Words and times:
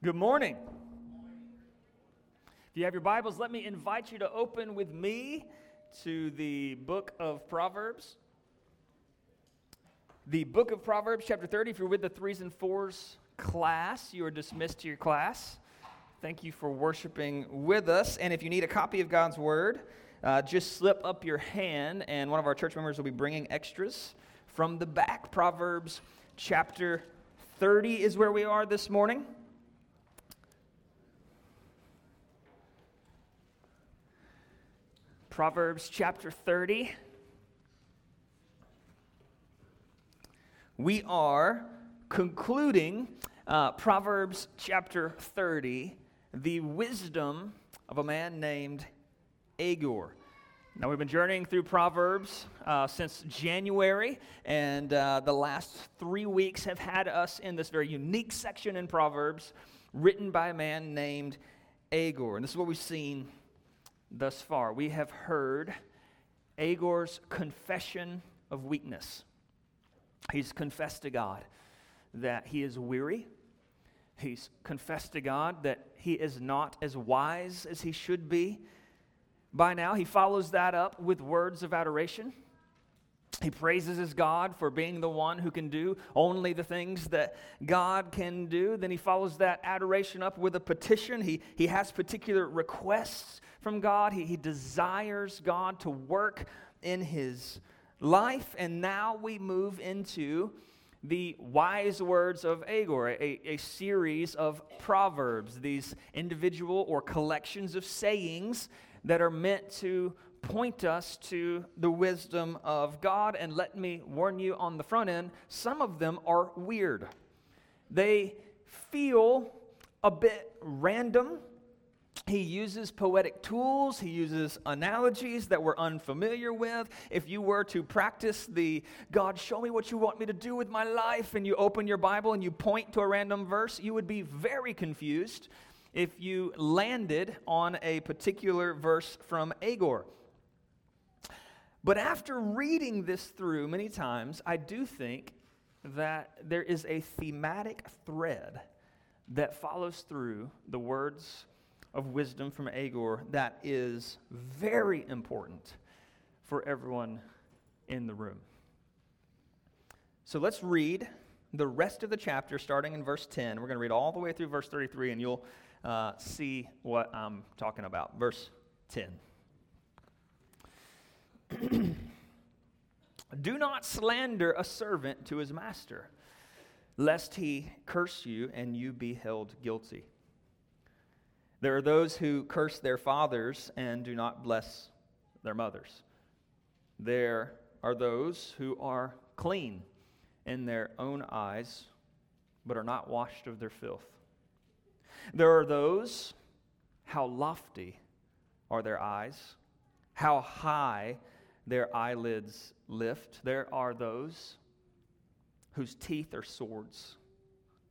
Good 0.00 0.14
morning. 0.14 0.56
If 2.46 2.76
you 2.76 2.84
have 2.84 2.94
your 2.94 3.00
Bibles, 3.00 3.40
let 3.40 3.50
me 3.50 3.66
invite 3.66 4.12
you 4.12 4.18
to 4.20 4.30
open 4.30 4.76
with 4.76 4.92
me 4.92 5.44
to 6.04 6.30
the 6.30 6.76
book 6.76 7.10
of 7.18 7.48
Proverbs. 7.48 8.14
The 10.28 10.44
book 10.44 10.70
of 10.70 10.84
Proverbs, 10.84 11.24
chapter 11.26 11.48
30. 11.48 11.72
If 11.72 11.80
you're 11.80 11.88
with 11.88 12.02
the 12.02 12.08
threes 12.08 12.42
and 12.42 12.54
fours 12.54 13.16
class, 13.38 14.14
you 14.14 14.24
are 14.24 14.30
dismissed 14.30 14.78
to 14.82 14.86
your 14.86 14.96
class. 14.96 15.58
Thank 16.22 16.44
you 16.44 16.52
for 16.52 16.70
worshiping 16.70 17.46
with 17.50 17.88
us. 17.88 18.18
And 18.18 18.32
if 18.32 18.40
you 18.40 18.50
need 18.50 18.62
a 18.62 18.68
copy 18.68 19.00
of 19.00 19.08
God's 19.08 19.36
Word, 19.36 19.80
uh, 20.22 20.42
just 20.42 20.76
slip 20.76 21.00
up 21.02 21.24
your 21.24 21.38
hand, 21.38 22.04
and 22.06 22.30
one 22.30 22.38
of 22.38 22.46
our 22.46 22.54
church 22.54 22.76
members 22.76 22.98
will 22.98 23.04
be 23.04 23.10
bringing 23.10 23.50
extras 23.50 24.14
from 24.46 24.78
the 24.78 24.86
back. 24.86 25.32
Proverbs 25.32 26.00
chapter 26.36 27.02
30 27.58 28.00
is 28.00 28.16
where 28.16 28.30
we 28.30 28.44
are 28.44 28.64
this 28.64 28.88
morning. 28.88 29.26
Proverbs 35.38 35.88
chapter 35.88 36.32
30. 36.32 36.90
We 40.76 41.04
are 41.06 41.64
concluding 42.08 43.06
uh, 43.46 43.70
Proverbs 43.70 44.48
chapter 44.56 45.14
30, 45.16 45.96
the 46.34 46.58
wisdom 46.58 47.52
of 47.88 47.98
a 47.98 48.02
man 48.02 48.40
named 48.40 48.84
Agur. 49.60 50.12
Now, 50.76 50.88
we've 50.88 50.98
been 50.98 51.06
journeying 51.06 51.44
through 51.44 51.62
Proverbs 51.62 52.46
uh, 52.66 52.88
since 52.88 53.22
January, 53.28 54.18
and 54.44 54.92
uh, 54.92 55.20
the 55.24 55.32
last 55.32 55.70
three 56.00 56.26
weeks 56.26 56.64
have 56.64 56.80
had 56.80 57.06
us 57.06 57.38
in 57.38 57.54
this 57.54 57.68
very 57.70 57.86
unique 57.86 58.32
section 58.32 58.74
in 58.74 58.88
Proverbs 58.88 59.52
written 59.92 60.32
by 60.32 60.48
a 60.48 60.54
man 60.54 60.94
named 60.94 61.36
Agur. 61.92 62.34
And 62.34 62.42
this 62.42 62.50
is 62.50 62.56
what 62.56 62.66
we've 62.66 62.76
seen 62.76 63.28
thus 64.10 64.40
far. 64.40 64.72
We 64.72 64.90
have 64.90 65.10
heard 65.10 65.74
Agur's 66.58 67.20
confession 67.28 68.22
of 68.50 68.64
weakness. 68.64 69.24
He's 70.32 70.52
confessed 70.52 71.02
to 71.02 71.10
God 71.10 71.44
that 72.14 72.46
he 72.46 72.62
is 72.62 72.78
weary. 72.78 73.26
He's 74.18 74.50
confessed 74.64 75.12
to 75.12 75.20
God 75.20 75.62
that 75.62 75.86
he 75.96 76.14
is 76.14 76.40
not 76.40 76.76
as 76.82 76.96
wise 76.96 77.66
as 77.70 77.82
he 77.82 77.92
should 77.92 78.28
be. 78.28 78.58
By 79.52 79.74
now, 79.74 79.94
he 79.94 80.04
follows 80.04 80.50
that 80.50 80.74
up 80.74 81.00
with 81.00 81.20
words 81.20 81.62
of 81.62 81.72
adoration. 81.72 82.32
He 83.40 83.50
praises 83.50 83.98
his 83.98 84.14
God 84.14 84.56
for 84.56 84.70
being 84.70 85.00
the 85.00 85.08
one 85.08 85.38
who 85.38 85.50
can 85.50 85.68
do 85.68 85.96
only 86.16 86.52
the 86.52 86.64
things 86.64 87.06
that 87.08 87.36
God 87.64 88.10
can 88.10 88.46
do. 88.46 88.76
Then 88.76 88.90
he 88.90 88.96
follows 88.96 89.38
that 89.38 89.60
adoration 89.62 90.22
up 90.22 90.38
with 90.38 90.56
a 90.56 90.60
petition. 90.60 91.20
He, 91.20 91.40
he 91.54 91.68
has 91.68 91.92
particular 91.92 92.48
requests 92.48 93.40
from 93.60 93.80
God. 93.80 94.12
He, 94.12 94.24
he 94.24 94.36
desires 94.36 95.40
God 95.44 95.80
to 95.80 95.90
work 95.90 96.46
in 96.82 97.00
his 97.00 97.60
life. 98.00 98.54
And 98.58 98.80
now 98.80 99.18
we 99.20 99.38
move 99.38 99.80
into 99.80 100.52
the 101.04 101.36
wise 101.38 102.02
words 102.02 102.44
of 102.44 102.64
Agur, 102.66 103.10
a, 103.10 103.40
a 103.44 103.56
series 103.56 104.34
of 104.34 104.60
proverbs, 104.78 105.60
these 105.60 105.94
individual 106.12 106.84
or 106.88 107.00
collections 107.00 107.74
of 107.74 107.84
sayings 107.84 108.68
that 109.04 109.20
are 109.20 109.30
meant 109.30 109.70
to 109.70 110.12
point 110.42 110.84
us 110.84 111.16
to 111.16 111.64
the 111.76 111.90
wisdom 111.90 112.58
of 112.64 113.00
God. 113.00 113.36
And 113.36 113.54
let 113.54 113.76
me 113.76 114.02
warn 114.06 114.38
you 114.38 114.56
on 114.56 114.76
the 114.76 114.84
front 114.84 115.10
end, 115.10 115.30
some 115.48 115.82
of 115.82 115.98
them 115.98 116.18
are 116.26 116.50
weird. 116.56 117.06
They 117.90 118.34
feel 118.66 119.52
a 120.02 120.10
bit 120.10 120.52
random. 120.60 121.38
He 122.28 122.40
uses 122.40 122.90
poetic 122.90 123.42
tools, 123.42 123.98
he 123.98 124.10
uses 124.10 124.58
analogies 124.66 125.48
that 125.48 125.62
we're 125.62 125.76
unfamiliar 125.78 126.52
with. 126.52 126.86
If 127.10 127.26
you 127.26 127.40
were 127.40 127.64
to 127.64 127.82
practice 127.82 128.46
the 128.46 128.82
God, 129.10 129.38
show 129.38 129.62
me 129.62 129.70
what 129.70 129.90
you 129.90 129.96
want 129.96 130.20
me 130.20 130.26
to 130.26 130.34
do 130.34 130.54
with 130.54 130.68
my 130.68 130.84
life, 130.84 131.34
and 131.34 131.46
you 131.46 131.54
open 131.56 131.86
your 131.86 131.96
Bible 131.96 132.34
and 132.34 132.44
you 132.44 132.50
point 132.50 132.92
to 132.92 133.00
a 133.00 133.06
random 133.06 133.46
verse, 133.46 133.80
you 133.80 133.94
would 133.94 134.06
be 134.06 134.20
very 134.20 134.74
confused 134.74 135.48
if 135.94 136.10
you 136.18 136.52
landed 136.56 137.34
on 137.46 137.78
a 137.82 138.00
particular 138.00 138.74
verse 138.74 139.16
from 139.26 139.54
Agur. 139.62 140.04
But 141.82 141.96
after 141.96 142.38
reading 142.38 143.04
this 143.04 143.24
through 143.24 143.68
many 143.68 143.88
times, 143.88 144.42
I 144.44 144.58
do 144.58 144.84
think 144.84 145.32
that 145.82 146.32
there 146.44 146.62
is 146.62 146.84
a 146.86 147.00
thematic 147.00 147.86
thread 148.04 148.60
that 149.28 149.54
follows 149.54 150.04
through 150.06 150.50
the 150.68 150.78
words 150.78 151.46
of 151.94 152.08
wisdom 152.08 152.50
from 152.50 152.68
Agur 152.68 153.24
that 153.30 153.58
is 153.62 154.18
very 154.30 155.04
important 155.08 155.74
for 156.44 156.66
everyone 156.68 157.20
in 157.88 158.06
the 158.06 158.14
room. 158.14 158.38
So 160.24 160.38
let's 160.38 160.62
read 160.62 161.08
the 161.54 161.66
rest 161.66 162.02
of 162.02 162.10
the 162.10 162.16
chapter 162.16 162.58
starting 162.58 162.92
in 162.92 163.02
verse 163.02 163.26
10. 163.30 163.60
We're 163.60 163.66
going 163.66 163.76
to 163.76 163.80
read 163.80 163.90
all 163.90 164.12
the 164.12 164.18
way 164.18 164.32
through 164.32 164.48
verse 164.48 164.68
33, 164.68 165.12
and 165.12 165.20
you'll 165.20 165.44
uh, 165.84 166.12
see 166.18 166.68
what 166.82 167.14
I'm 167.14 167.44
talking 167.56 167.84
about. 167.84 168.18
Verse 168.18 168.50
10. 168.90 169.08
Do 173.40 173.58
not 173.58 173.84
slander 173.84 174.52
a 174.52 174.64
servant 174.64 175.26
to 175.26 175.36
his 175.36 175.52
master, 175.52 176.10
lest 176.96 177.34
he 177.34 177.72
curse 177.86 178.26
you 178.26 178.50
and 178.54 178.76
you 178.76 178.92
be 178.92 179.14
held 179.14 179.54
guilty. 179.62 180.04
There 181.60 181.76
are 181.76 181.82
those 181.82 182.16
who 182.16 182.44
curse 182.44 182.78
their 182.78 182.98
fathers 182.98 183.70
and 183.76 184.04
do 184.04 184.14
not 184.14 184.44
bless 184.44 184.88
their 185.42 185.54
mothers. 185.54 186.02
There 187.00 187.54
are 187.82 187.94
those 187.94 188.54
who 188.58 188.76
are 188.80 189.14
clean 189.36 189.82
in 190.46 190.66
their 190.66 190.90
own 190.98 191.24
eyes, 191.30 191.84
but 192.64 192.76
are 192.76 192.84
not 192.84 193.10
washed 193.10 193.46
of 193.46 193.58
their 193.58 193.70
filth. 193.70 194.06
There 195.34 195.58
are 195.58 195.66
those, 195.66 196.32
how 197.04 197.26
lofty 197.26 197.98
are 198.70 198.82
their 198.82 199.00
eyes, 199.00 199.56
how 200.14 200.40
high 200.40 201.16
their 201.66 201.94
eyelids 201.94 202.72
lift. 202.86 203.44
There 203.44 203.72
are 203.74 203.94
those 203.94 204.56
whose 205.72 205.94
teeth 205.94 206.34
are 206.34 206.42
swords, 206.42 207.16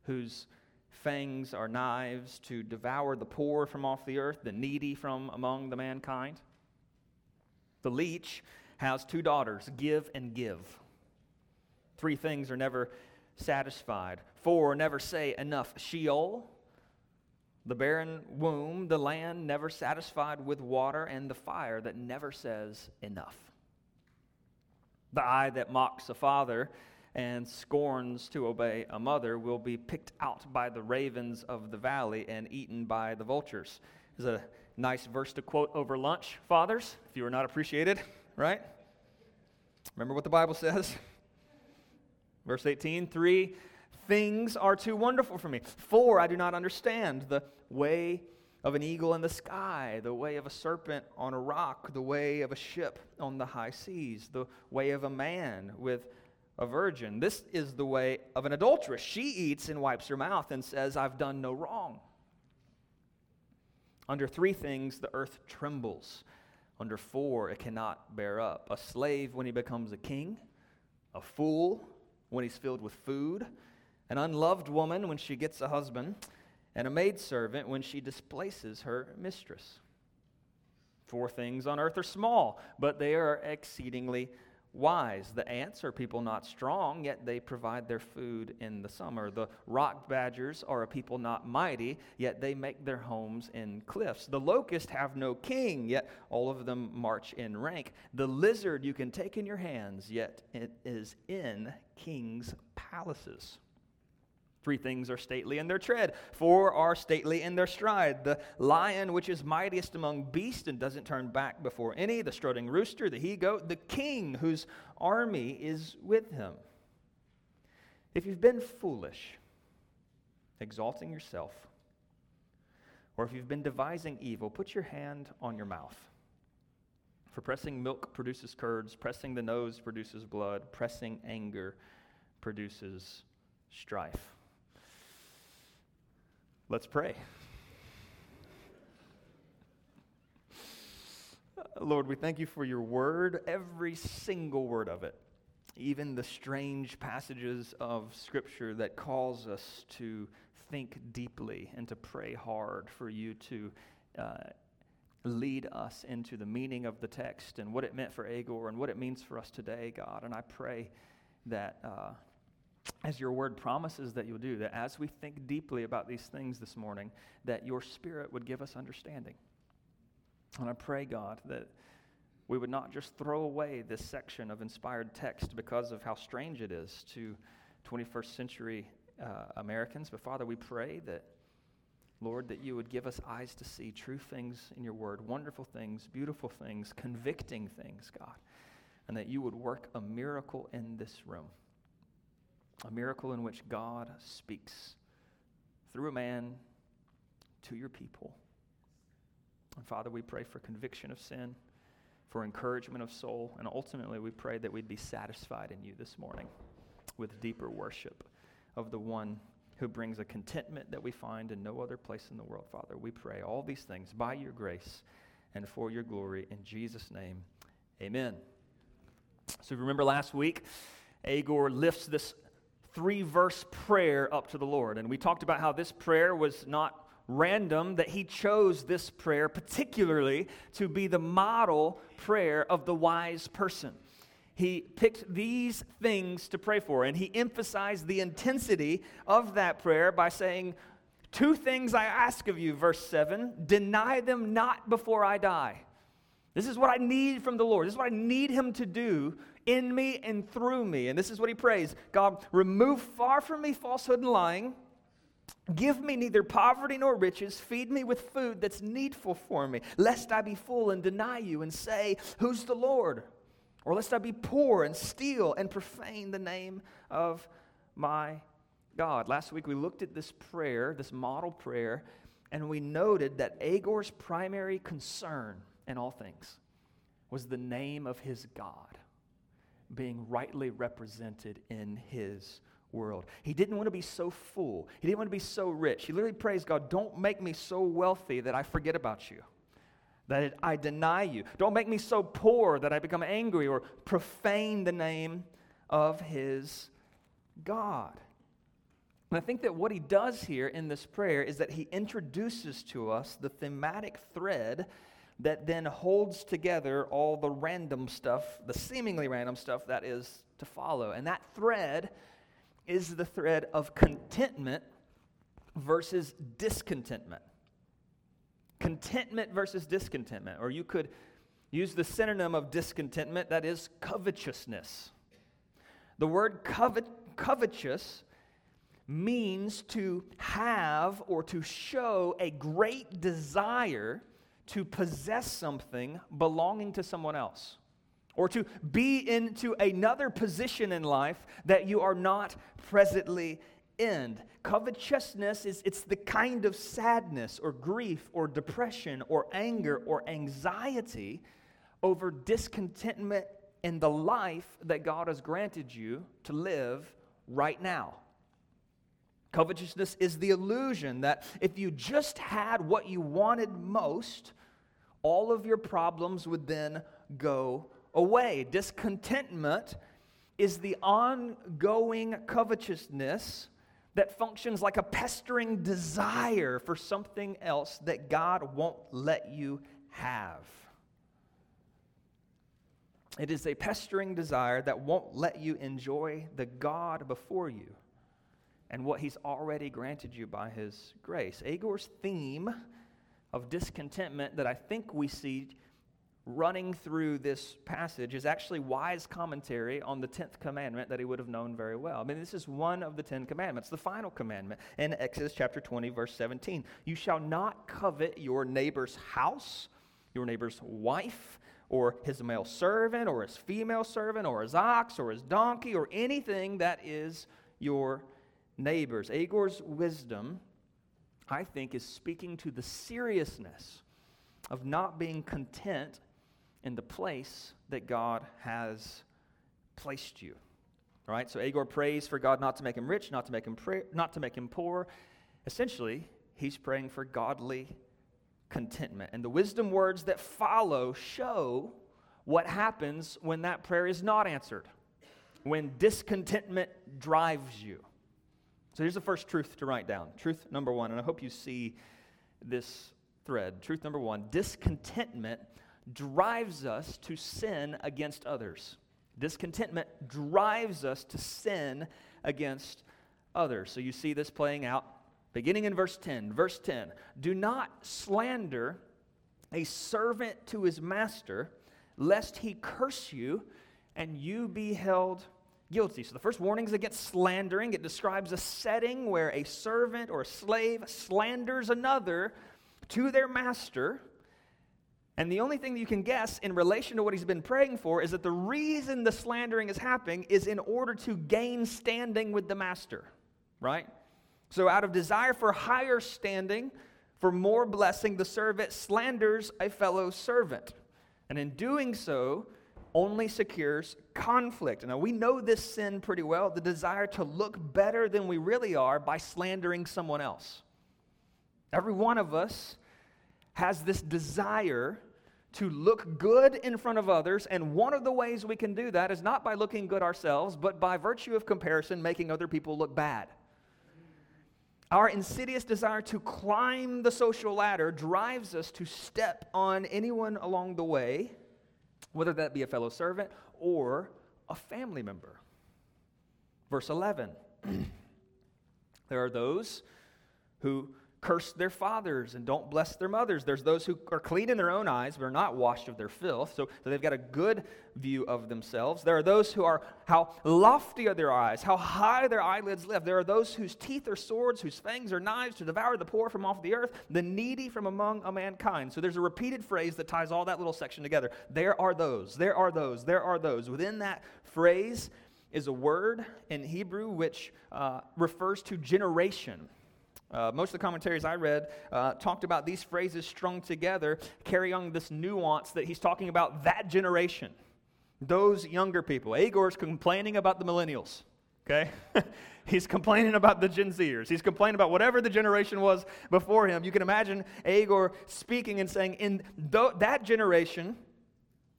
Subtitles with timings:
[0.04, 0.46] whose
[1.02, 5.70] fangs are knives to devour the poor from off the earth, the needy from among
[5.70, 6.40] the mankind.
[7.82, 8.42] The leech
[8.78, 10.60] has two daughters give and give.
[11.96, 12.90] Three things are never
[13.36, 14.20] satisfied.
[14.42, 15.74] Four never say enough.
[15.76, 16.48] Sheol,
[17.66, 22.88] the barren womb, the land never satisfied with water, and the fire that never says
[23.02, 23.36] enough.
[25.12, 26.70] The eye that mocks a father
[27.14, 31.76] and scorns to obey a mother will be picked out by the ravens of the
[31.76, 33.80] valley and eaten by the vultures.
[34.18, 34.42] Is a
[34.76, 38.00] nice verse to quote over lunch, fathers, if you are not appreciated,
[38.36, 38.60] right?
[39.96, 40.94] Remember what the Bible says?
[42.46, 43.54] Verse 18, three
[44.06, 45.60] things are too wonderful for me.
[45.76, 48.22] Four, I do not understand the way
[48.64, 52.02] of an eagle in the sky, the way of a serpent on a rock, the
[52.02, 56.06] way of a ship on the high seas, the way of a man with
[56.58, 57.20] a virgin.
[57.20, 59.00] This is the way of an adulteress.
[59.00, 62.00] She eats and wipes her mouth and says, I've done no wrong.
[64.08, 66.24] Under three things, the earth trembles.
[66.80, 68.68] Under four, it cannot bear up.
[68.70, 70.36] A slave when he becomes a king,
[71.14, 71.88] a fool
[72.30, 73.46] when he's filled with food,
[74.10, 76.14] an unloved woman when she gets a husband,
[76.74, 79.80] and a maidservant when she displaces her mistress.
[81.06, 84.30] Four things on earth are small, but they are exceedingly
[84.72, 85.32] wise.
[85.34, 89.30] The ants are people not strong, yet they provide their food in the summer.
[89.30, 94.26] The rock badgers are a people not mighty, yet they make their homes in cliffs.
[94.26, 97.92] The locusts have no king, yet all of them march in rank.
[98.14, 103.58] The lizard you can take in your hands, yet it is in kings' palaces.
[104.62, 108.24] Three things are stately in their tread, four are stately in their stride.
[108.24, 112.68] The lion, which is mightiest among beasts and doesn't turn back before any, the strutting
[112.68, 114.66] rooster, the he goat, the king whose
[114.98, 116.54] army is with him.
[118.14, 119.38] If you've been foolish,
[120.60, 121.54] exalting yourself,
[123.16, 125.96] or if you've been devising evil, put your hand on your mouth.
[127.30, 131.76] For pressing milk produces curds, pressing the nose produces blood, pressing anger
[132.40, 133.22] produces
[133.70, 134.34] strife.
[136.70, 137.14] Let's pray.
[141.80, 145.14] Lord, we thank you for your word, every single word of it,
[145.76, 150.28] even the strange passages of Scripture that calls us to
[150.70, 153.72] think deeply and to pray hard for you to
[154.18, 154.36] uh,
[155.24, 158.76] lead us into the meaning of the text and what it meant for Agur and
[158.76, 160.20] what it means for us today, God.
[160.22, 160.90] And I pray
[161.46, 161.78] that.
[161.82, 162.10] Uh,
[163.04, 166.58] as your word promises that you'll do, that as we think deeply about these things
[166.58, 167.10] this morning,
[167.44, 169.34] that your spirit would give us understanding.
[170.58, 171.68] And I pray, God, that
[172.48, 176.62] we would not just throw away this section of inspired text because of how strange
[176.62, 177.36] it is to
[177.88, 178.88] 21st century
[179.22, 181.24] uh, Americans, but Father, we pray that,
[182.20, 185.64] Lord, that you would give us eyes to see true things in your word, wonderful
[185.64, 188.34] things, beautiful things, convicting things, God,
[189.08, 191.46] and that you would work a miracle in this room
[192.86, 194.94] a miracle in which God speaks
[195.92, 196.54] through a man
[197.62, 198.34] to your people.
[199.76, 201.54] And Father, we pray for conviction of sin,
[202.30, 206.18] for encouragement of soul, and ultimately we pray that we'd be satisfied in you this
[206.18, 206.46] morning
[207.16, 208.24] with deeper worship
[208.76, 209.38] of the one
[209.76, 212.96] who brings a contentment that we find in no other place in the world, Father.
[212.96, 215.02] We pray all these things by your grace
[215.54, 216.46] and for your glory.
[216.50, 217.44] In Jesus' name,
[218.02, 218.34] amen.
[219.62, 220.64] So, remember last week,
[221.24, 222.34] Agur lifts this
[222.94, 224.98] three verse prayer up to the Lord.
[224.98, 226.94] And we talked about how this prayer was not
[227.28, 233.46] random, that he chose this prayer particularly to be the model prayer of the wise
[233.48, 233.94] person.
[234.54, 240.10] He picked these things to pray for, and he emphasized the intensity of that prayer
[240.10, 240.74] by saying,
[241.30, 245.82] Two things I ask of you, verse 7 deny them not before I die.
[246.54, 247.86] This is what I need from the Lord.
[247.86, 251.08] This is what I need Him to do in me and through me.
[251.08, 254.74] And this is what he prays God, remove far from me falsehood and lying.
[255.74, 257.60] Give me neither poverty nor riches.
[257.60, 261.60] Feed me with food that's needful for me, lest I be full and deny you
[261.60, 263.22] and say, Who's the Lord?
[263.84, 267.46] Or lest I be poor and steal and profane the name of
[267.94, 268.40] my
[268.96, 269.28] God.
[269.28, 272.04] Last week we looked at this prayer, this model prayer,
[272.50, 275.56] and we noted that Agur's primary concern
[275.86, 276.56] in all things
[277.30, 278.98] was the name of his God
[279.94, 282.60] being rightly represented in his
[282.92, 283.26] world.
[283.42, 284.88] He didn't want to be so full.
[285.00, 286.06] He didn't want to be so rich.
[286.06, 289.42] He literally prays, God, don't make me so wealthy that I forget about you,
[290.28, 291.44] that I deny you.
[291.58, 295.44] Don't make me so poor that I become angry or profane the name
[295.90, 296.90] of his
[297.64, 298.18] God.
[299.30, 302.82] And I think that what he does here in this prayer is that he introduces
[302.84, 304.86] to us the thematic thread
[305.40, 310.64] that then holds together all the random stuff, the seemingly random stuff that is to
[310.64, 311.12] follow.
[311.12, 312.10] And that thread
[312.86, 314.82] is the thread of contentment
[315.76, 317.42] versus discontentment.
[318.80, 320.58] Contentment versus discontentment.
[320.60, 321.08] Or you could
[321.70, 325.10] use the synonym of discontentment, that is covetousness.
[326.18, 328.24] The word covet, covetous
[329.06, 334.22] means to have or to show a great desire
[334.68, 337.78] to possess something belonging to someone else
[338.36, 342.54] or to be into another position in life that you are not
[342.88, 343.60] presently
[343.98, 344.38] in.
[344.62, 351.42] Covetousness is it's the kind of sadness or grief or depression or anger or anxiety
[352.02, 353.44] over discontentment
[353.82, 357.12] in the life that God has granted you to live
[357.48, 358.14] right now.
[359.58, 364.52] Covetousness is the illusion that if you just had what you wanted most,
[365.22, 367.02] all of your problems would then
[367.36, 368.68] go away.
[368.70, 369.96] Discontentment
[370.58, 373.66] is the ongoing covetousness
[374.14, 380.62] that functions like a pestering desire for something else that God won't let you have.
[383.40, 387.96] It is a pestering desire that won't let you enjoy the God before you
[388.90, 391.62] and what he's already granted you by his grace.
[391.66, 392.74] Agur's theme
[393.52, 395.76] of discontentment that I think we see
[396.48, 401.38] running through this passage is actually wise commentary on the 10th commandment that he would
[401.38, 402.20] have known very well.
[402.22, 405.80] I mean, this is one of the 10 commandments, the final commandment in Exodus chapter
[405.80, 406.84] 20, verse 17.
[407.04, 409.88] You shall not covet your neighbor's house,
[410.34, 415.30] your neighbor's wife, or his male servant, or his female servant, or his ox, or
[415.30, 417.46] his donkey, or anything that is
[417.78, 418.24] your
[418.78, 419.30] neighbor's.
[419.30, 420.60] Agur's wisdom,
[421.48, 424.02] I think, is speaking to the seriousness
[424.70, 426.20] of not being content
[426.84, 429.22] in the place that God has
[429.96, 430.54] placed you.
[431.28, 431.50] All right?
[431.50, 433.76] So Agur prays for God not to make him rich, not to make him
[434.14, 435.08] not to make him poor.
[435.66, 437.88] Essentially, he's praying for godly
[438.70, 439.30] contentment.
[439.32, 441.92] And the wisdom words that follow show
[442.44, 444.88] what happens when that prayer is not answered.
[445.64, 448.02] When discontentment drives you.
[448.98, 450.26] So here's the first truth to write down.
[450.36, 451.94] Truth number 1, and I hope you see
[452.64, 453.12] this
[453.46, 453.80] thread.
[453.80, 455.60] Truth number 1, discontentment
[456.12, 458.96] drives us to sin against others.
[459.38, 462.08] Discontentment drives us to sin
[462.42, 463.04] against
[463.54, 463.92] others.
[463.92, 465.04] So you see this playing out
[465.52, 466.52] beginning in verse 10.
[466.52, 468.98] Verse 10 Do not slander
[469.72, 471.70] a servant to his master,
[472.16, 473.62] lest he curse you
[474.16, 475.44] and you be held
[475.90, 476.22] guilty.
[476.22, 477.94] So the first warning is against slandering.
[477.94, 482.52] It describes a setting where a servant or a slave slanders another
[483.08, 484.20] to their master
[485.38, 487.98] and the only thing that you can guess in relation to what he's been praying
[487.98, 492.50] for is that the reason the slandering is happening is in order to gain standing
[492.50, 493.22] with the master,
[493.80, 494.08] right?
[494.70, 496.90] So, out of desire for higher standing,
[497.38, 500.92] for more blessing, the servant slanders a fellow servant.
[501.48, 502.66] And in doing so,
[503.14, 505.06] only secures conflict.
[505.06, 508.94] Now, we know this sin pretty well the desire to look better than we really
[508.94, 510.82] are by slandering someone else.
[511.92, 512.96] Every one of us
[513.74, 515.20] has this desire
[515.72, 517.66] to look good in front of others.
[517.66, 520.76] And one of the ways we can do that is not by looking good ourselves,
[520.76, 523.48] but by virtue of comparison, making other people look bad.
[525.10, 530.96] Our insidious desire to climb the social ladder drives us to step on anyone along
[530.96, 531.52] the way,
[532.32, 534.30] whether that be a fellow servant or
[534.68, 535.60] a family member.
[536.90, 537.50] Verse 11
[539.28, 540.02] there are those
[540.80, 541.10] who
[541.40, 543.64] curse their fathers and don't bless their mothers.
[543.64, 546.28] There's those who are clean in their own eyes but are not washed of their
[546.28, 547.84] filth, so, so they've got a good
[548.16, 549.22] view of themselves.
[549.22, 553.24] There are those who are how lofty are their eyes, how high their eyelids lift.
[553.24, 556.50] There are those whose teeth are swords, whose fangs are knives to devour the poor
[556.50, 559.12] from off the earth, the needy from among a mankind.
[559.12, 561.50] So there's a repeated phrase that ties all that little section together.
[561.70, 563.88] There are those, there are those, there are those.
[563.88, 565.30] Within that phrase
[565.70, 569.88] is a word in Hebrew which uh, refers to generation.
[570.50, 575.12] Uh, most of the commentaries I read uh, talked about these phrases strung together, carrying
[575.12, 577.70] this nuance that he's talking about that generation,
[578.40, 579.54] those younger people.
[579.54, 581.42] Agur's complaining about the millennials,
[581.86, 582.10] okay?
[582.86, 584.48] he's complaining about the Gen Zers.
[584.48, 587.04] He's complaining about whatever the generation was before him.
[587.04, 589.62] You can imagine Agur speaking and saying, in
[589.92, 591.14] th- that generation,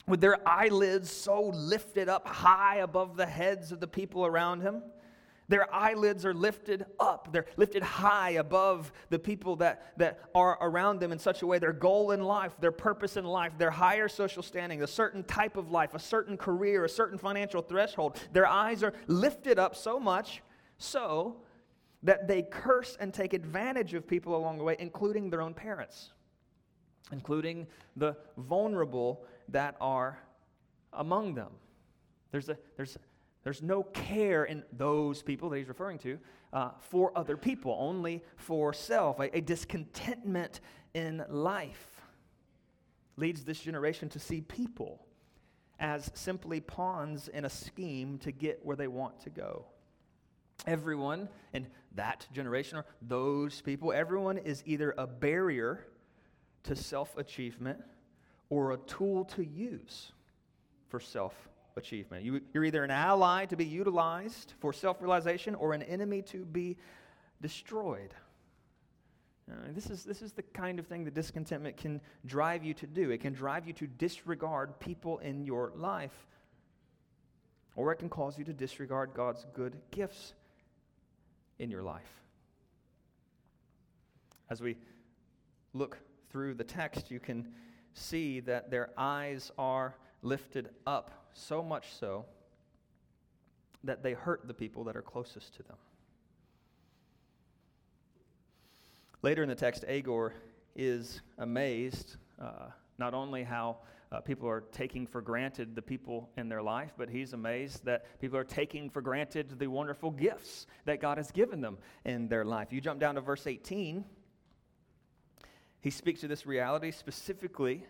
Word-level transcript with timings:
with 0.08 0.22
their 0.22 0.40
eyelids 0.48 1.12
so 1.12 1.50
lifted 1.50 2.10
up 2.10 2.28
high 2.28 2.78
above 2.78 3.16
the 3.16 3.28
heads 3.28 3.72
of 3.72 3.80
the 3.80 3.88
people 3.88 4.26
around 4.26 4.62
him, 4.62 4.82
their 5.50 5.74
eyelids 5.74 6.26
are 6.26 6.34
lifted 6.34 6.86
up. 7.00 7.34
They're 7.34 7.48
lifted 7.58 7.84
high 7.84 8.32
above 8.32 8.94
the 9.10 9.20
people 9.20 9.58
that, 9.58 9.98
that 9.98 10.20
are 10.34 10.58
around 10.62 11.00
them 11.00 11.12
in 11.12 11.20
such 11.20 11.42
a 11.42 11.48
way 11.48 11.58
their 11.58 11.74
goal 11.74 12.12
in 12.12 12.24
life, 12.24 12.56
their 12.62 12.72
purpose 12.72 13.18
in 13.18 13.26
life, 13.26 13.58
their 13.58 13.72
higher 13.72 14.08
social 14.08 14.44
standing, 14.44 14.84
a 14.84 14.88
certain 14.88 15.24
type 15.24 15.58
of 15.58 15.72
life, 15.72 15.96
a 15.96 16.00
certain 16.00 16.38
career, 16.38 16.86
a 16.86 16.90
certain 16.90 17.18
financial 17.18 17.62
threshold. 17.62 18.18
Their 18.32 18.48
eyes 18.48 18.84
are 18.84 18.94
lifted 19.08 19.60
up 19.60 19.76
so 19.76 20.00
much 20.00 20.44
so 20.78 21.42
that 22.04 22.28
they 22.28 22.44
curse 22.44 22.96
and 23.00 23.14
take 23.14 23.34
advantage 23.34 23.94
of 23.96 24.08
people 24.08 24.36
along 24.36 24.60
the 24.60 24.64
way, 24.64 24.76
including 24.80 25.32
their 25.32 25.42
own 25.42 25.56
parents, 25.56 26.12
including 27.12 27.68
the 27.98 28.16
vulnerable 28.38 29.26
that 29.50 29.76
are 29.82 30.20
among 30.94 31.34
them. 31.34 31.52
There's 32.32 32.50
a, 32.50 32.58
there's 32.78 32.98
there's 33.44 33.62
no 33.62 33.84
care 33.84 34.44
in 34.44 34.64
those 34.74 35.22
people 35.22 35.50
that 35.50 35.58
he's 35.58 35.68
referring 35.68 35.98
to 36.00 36.20
uh, 36.52 36.72
for 36.80 37.18
other 37.18 37.38
people, 37.38 37.76
only 37.80 38.24
for 38.36 38.74
self. 38.74 39.20
A, 39.20 39.38
a 39.38 39.42
discontentment 39.42 40.60
in 40.94 41.24
life 41.30 42.02
leads 43.16 43.44
this 43.44 43.60
generation 43.60 44.10
to 44.10 44.20
see 44.20 44.42
people 44.42 45.06
as 45.80 46.12
simply 46.14 46.60
pawns 46.60 47.28
in 47.30 47.46
a 47.46 47.50
scheme 47.50 48.18
to 48.20 48.32
get 48.32 48.66
where 48.66 48.76
they 48.76 48.88
want 48.88 49.20
to 49.22 49.30
go. 49.30 49.66
Everyone 50.68 51.30
in 51.54 51.68
that 51.96 52.28
generation, 52.34 52.78
or 52.78 52.86
those 53.02 53.62
people, 53.62 53.94
everyone 53.94 54.38
is 54.38 54.62
either 54.66 54.94
a 54.98 55.08
barrier 55.08 55.86
to 56.64 56.76
self 56.76 57.18
achievement 57.18 57.80
or 58.50 58.72
a 58.74 58.78
tool 58.78 59.24
to 59.26 59.46
use 59.46 60.12
for 60.90 61.00
self 61.00 61.49
achievement. 61.80 62.24
You, 62.24 62.42
are 62.56 62.64
either 62.64 62.84
an 62.84 62.92
ally 62.92 63.46
to 63.46 63.56
be 63.56 63.66
utilized 63.66 64.54
for 64.60 64.72
self 64.72 65.02
realization 65.02 65.56
or 65.56 65.74
an 65.74 65.82
enemy 65.82 66.22
to 66.24 66.46
be 66.46 66.78
destroyed. 67.42 68.14
Uh, 69.50 69.56
this, 69.74 69.90
is, 69.90 70.04
this 70.04 70.22
is 70.22 70.34
the 70.34 70.44
kind 70.44 70.78
of 70.78 70.86
thing 70.86 71.06
that 71.06 71.16
discontentment 71.16 71.76
can 71.76 72.00
drive 72.26 72.64
you 72.64 72.76
to 72.76 72.86
do. 72.86 73.10
It 73.10 73.22
can 73.22 73.34
drive 73.34 73.66
you 73.66 73.74
to 73.74 73.88
disregard 73.88 74.80
people 74.80 75.18
in 75.18 75.44
your 75.44 75.72
life, 75.76 76.28
or 77.76 77.92
it 77.92 77.96
can 77.96 78.10
cause 78.10 78.38
you 78.38 78.46
to 78.46 78.54
disregard 78.54 79.12
God's 79.16 79.48
good 79.56 79.76
gifts 79.90 80.34
in 81.58 81.72
your 81.72 81.82
life. 81.82 82.22
As 84.52 84.62
we 84.62 84.78
look 85.74 85.98
through 86.30 86.54
the 86.54 86.64
text, 86.64 87.10
you 87.10 87.20
can 87.20 87.48
see 87.94 88.40
that 88.42 88.70
their 88.70 88.90
eyes 88.98 89.52
are 89.58 89.96
lifted 90.22 90.70
up, 90.86 91.12
so 91.34 91.64
much 91.64 91.94
so 92.00 92.26
that 93.84 94.04
they 94.04 94.14
hurt 94.14 94.48
the 94.48 94.54
people 94.54 94.84
that 94.86 94.96
are 94.96 95.02
closest 95.02 95.56
to 95.56 95.64
them. 95.64 95.78
Later 99.22 99.44
in 99.44 99.50
the 99.50 99.56
text, 99.56 99.84
Agur 99.88 100.34
is 100.76 101.22
amazed 101.38 102.16
uh, 102.42 102.68
not 102.98 103.14
only 103.14 103.44
how 103.44 103.78
uh, 104.12 104.20
people 104.22 104.50
are 104.50 104.64
taking 104.72 105.06
for 105.06 105.22
granted 105.22 105.76
the 105.76 105.82
people 105.82 106.30
in 106.38 106.50
their 106.50 106.62
life, 106.62 106.94
but 106.98 107.10
he's 107.10 107.34
amazed 107.34 107.86
that 107.86 108.20
people 108.20 108.38
are 108.38 108.44
taking 108.44 108.90
for 108.90 109.02
granted 109.02 109.60
the 109.60 109.68
wonderful 109.68 110.10
gifts 110.10 110.66
that 110.86 111.00
God 111.00 111.18
has 111.18 111.32
given 111.32 111.62
them 111.62 111.78
in 112.06 112.28
their 112.28 112.44
life. 112.44 112.72
You 112.72 112.82
jump 112.82 113.00
down 113.00 113.16
to 113.16 113.22
verse 113.22 113.46
18. 113.46 114.04
He 115.82 115.90
speaks 115.90 116.22
to 116.22 116.28
this 116.28 116.46
reality 116.46 116.92
specifically. 116.92 117.86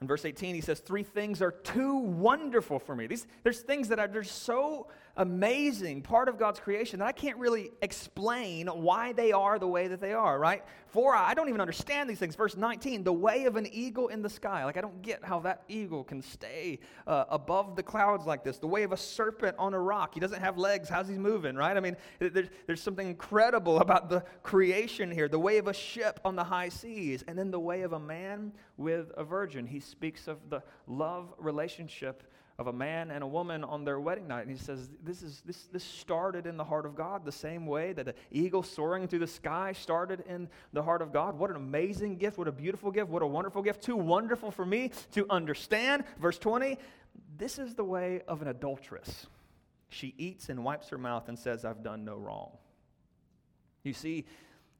In 0.00 0.06
verse 0.06 0.24
18, 0.24 0.54
he 0.54 0.60
says, 0.60 0.80
Three 0.80 1.02
things 1.02 1.40
are 1.40 1.52
too 1.52 1.96
wonderful 1.96 2.78
for 2.78 2.96
me. 2.96 3.06
These, 3.06 3.26
there's 3.42 3.60
things 3.60 3.88
that 3.88 3.98
are 3.98 4.08
they're 4.08 4.24
so 4.24 4.88
amazing 5.16 6.02
part 6.02 6.28
of 6.28 6.38
God's 6.38 6.58
creation 6.58 6.98
that 6.98 7.06
I 7.06 7.12
can't 7.12 7.38
really 7.38 7.70
explain 7.82 8.66
why 8.66 9.12
they 9.12 9.32
are 9.32 9.58
the 9.58 9.66
way 9.66 9.88
that 9.88 10.00
they 10.00 10.12
are, 10.12 10.38
right? 10.38 10.64
For 10.88 11.14
I 11.14 11.34
don't 11.34 11.48
even 11.48 11.60
understand 11.60 12.10
these 12.10 12.18
things. 12.18 12.34
Verse 12.34 12.56
19, 12.56 13.04
the 13.04 13.12
way 13.12 13.44
of 13.44 13.56
an 13.56 13.66
eagle 13.72 14.08
in 14.08 14.22
the 14.22 14.28
sky. 14.28 14.64
Like, 14.64 14.76
I 14.76 14.80
don't 14.80 15.02
get 15.02 15.24
how 15.24 15.40
that 15.40 15.62
eagle 15.68 16.04
can 16.04 16.22
stay 16.22 16.80
uh, 17.06 17.24
above 17.28 17.76
the 17.76 17.82
clouds 17.82 18.26
like 18.26 18.44
this. 18.44 18.58
The 18.58 18.66
way 18.66 18.82
of 18.82 18.92
a 18.92 18.96
serpent 18.96 19.56
on 19.58 19.74
a 19.74 19.80
rock. 19.80 20.14
He 20.14 20.20
doesn't 20.20 20.40
have 20.40 20.58
legs. 20.58 20.88
How's 20.88 21.08
he 21.08 21.14
moving, 21.14 21.56
right? 21.56 21.76
I 21.76 21.80
mean, 21.80 21.96
there's, 22.18 22.48
there's 22.66 22.82
something 22.82 23.06
incredible 23.06 23.80
about 23.80 24.08
the 24.08 24.24
creation 24.42 25.10
here. 25.10 25.28
The 25.28 25.38
way 25.38 25.58
of 25.58 25.68
a 25.68 25.74
ship 25.74 26.20
on 26.24 26.36
the 26.36 26.44
high 26.44 26.68
seas. 26.68 27.24
And 27.26 27.38
then 27.38 27.50
the 27.50 27.60
way 27.60 27.82
of 27.82 27.92
a 27.92 28.00
man 28.00 28.52
with 28.76 29.12
a 29.16 29.24
virgin. 29.24 29.66
He 29.66 29.80
speaks 29.80 30.28
of 30.28 30.38
the 30.48 30.62
love 30.86 31.32
relationship 31.38 32.24
of 32.58 32.68
a 32.68 32.72
man 32.72 33.10
and 33.10 33.24
a 33.24 33.26
woman 33.26 33.64
on 33.64 33.84
their 33.84 33.98
wedding 33.98 34.28
night. 34.28 34.46
And 34.46 34.50
he 34.50 34.62
says, 34.62 34.88
this, 35.02 35.22
is, 35.22 35.42
this, 35.44 35.64
this 35.72 35.82
started 35.82 36.46
in 36.46 36.56
the 36.56 36.64
heart 36.64 36.86
of 36.86 36.94
God 36.94 37.24
the 37.24 37.32
same 37.32 37.66
way 37.66 37.92
that 37.92 38.06
the 38.06 38.14
eagle 38.30 38.62
soaring 38.62 39.08
through 39.08 39.18
the 39.18 39.26
sky 39.26 39.72
started 39.72 40.22
in 40.28 40.48
the 40.72 40.82
heart 40.82 41.02
of 41.02 41.12
God. 41.12 41.36
What 41.36 41.50
an 41.50 41.56
amazing 41.56 42.16
gift. 42.16 42.38
What 42.38 42.46
a 42.46 42.52
beautiful 42.52 42.92
gift. 42.92 43.10
What 43.10 43.22
a 43.22 43.26
wonderful 43.26 43.62
gift. 43.62 43.82
Too 43.82 43.96
wonderful 43.96 44.52
for 44.52 44.64
me 44.64 44.92
to 45.12 45.26
understand. 45.30 46.04
Verse 46.20 46.38
20 46.38 46.78
this 47.36 47.58
is 47.58 47.74
the 47.74 47.84
way 47.84 48.22
of 48.28 48.42
an 48.42 48.48
adulteress. 48.48 49.26
She 49.88 50.14
eats 50.18 50.48
and 50.48 50.64
wipes 50.64 50.88
her 50.88 50.98
mouth 50.98 51.28
and 51.28 51.38
says, 51.38 51.64
I've 51.64 51.82
done 51.82 52.04
no 52.04 52.16
wrong. 52.16 52.50
You 53.82 53.92
see, 53.92 54.24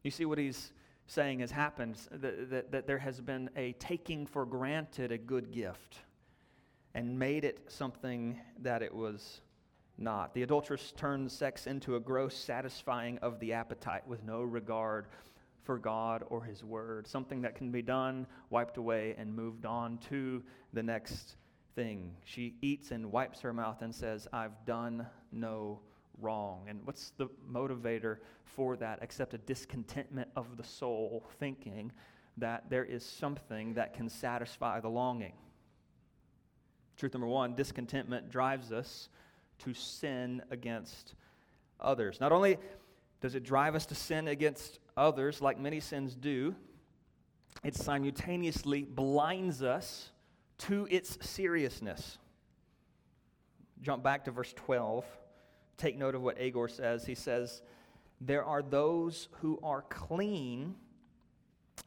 you 0.02 0.10
see 0.10 0.24
what 0.24 0.38
he's 0.38 0.72
saying 1.06 1.40
has 1.40 1.50
happened 1.50 1.96
that, 2.10 2.50
that, 2.50 2.72
that 2.72 2.86
there 2.86 2.98
has 2.98 3.20
been 3.20 3.50
a 3.56 3.72
taking 3.74 4.26
for 4.26 4.46
granted 4.46 5.12
a 5.12 5.18
good 5.18 5.52
gift 5.52 5.98
and 6.94 7.18
made 7.18 7.44
it 7.44 7.60
something 7.68 8.38
that 8.62 8.82
it 8.82 8.94
was 8.94 9.40
not. 9.98 10.34
The 10.34 10.42
adulteress 10.42 10.92
turns 10.96 11.32
sex 11.32 11.66
into 11.66 11.96
a 11.96 12.00
gross 12.00 12.36
satisfying 12.36 13.18
of 13.18 13.38
the 13.40 13.52
appetite 13.52 14.06
with 14.06 14.24
no 14.24 14.42
regard 14.42 15.06
for 15.62 15.78
God 15.78 16.24
or 16.28 16.42
His 16.44 16.62
Word, 16.62 17.06
something 17.06 17.42
that 17.42 17.54
can 17.54 17.70
be 17.70 17.82
done, 17.82 18.26
wiped 18.50 18.76
away, 18.76 19.14
and 19.18 19.34
moved 19.34 19.66
on 19.66 19.98
to 20.10 20.42
the 20.72 20.82
next 20.82 21.36
thing. 21.74 22.12
She 22.24 22.54
eats 22.60 22.90
and 22.90 23.10
wipes 23.10 23.40
her 23.40 23.52
mouth 23.52 23.82
and 23.82 23.94
says, 23.94 24.28
I've 24.32 24.64
done 24.66 25.06
no 25.32 25.80
wrong. 26.20 26.66
And 26.68 26.80
what's 26.84 27.10
the 27.16 27.28
motivator 27.50 28.18
for 28.44 28.76
that 28.76 28.98
except 29.02 29.34
a 29.34 29.38
discontentment 29.38 30.28
of 30.36 30.56
the 30.56 30.64
soul, 30.64 31.24
thinking 31.38 31.92
that 32.36 32.68
there 32.68 32.84
is 32.84 33.04
something 33.04 33.74
that 33.74 33.94
can 33.94 34.08
satisfy 34.08 34.80
the 34.80 34.88
longing? 34.88 35.32
Truth 36.96 37.14
number 37.14 37.26
one 37.26 37.54
discontentment 37.54 38.30
drives 38.30 38.72
us 38.72 39.08
to 39.60 39.74
sin 39.74 40.42
against 40.50 41.14
others. 41.80 42.20
Not 42.20 42.32
only 42.32 42.58
does 43.20 43.34
it 43.34 43.42
drive 43.42 43.74
us 43.74 43.86
to 43.86 43.94
sin 43.94 44.28
against 44.28 44.78
others, 44.96 45.40
like 45.40 45.58
many 45.58 45.80
sins 45.80 46.14
do, 46.14 46.54
it 47.62 47.74
simultaneously 47.74 48.82
blinds 48.82 49.62
us 49.62 50.10
to 50.58 50.86
its 50.90 51.18
seriousness. 51.26 52.18
Jump 53.80 54.02
back 54.02 54.24
to 54.24 54.30
verse 54.30 54.52
12. 54.54 55.04
Take 55.76 55.98
note 55.98 56.14
of 56.14 56.22
what 56.22 56.38
Agur 56.38 56.68
says. 56.68 57.04
He 57.04 57.14
says, 57.14 57.62
There 58.20 58.44
are 58.44 58.62
those 58.62 59.28
who 59.40 59.58
are 59.62 59.82
clean 59.82 60.74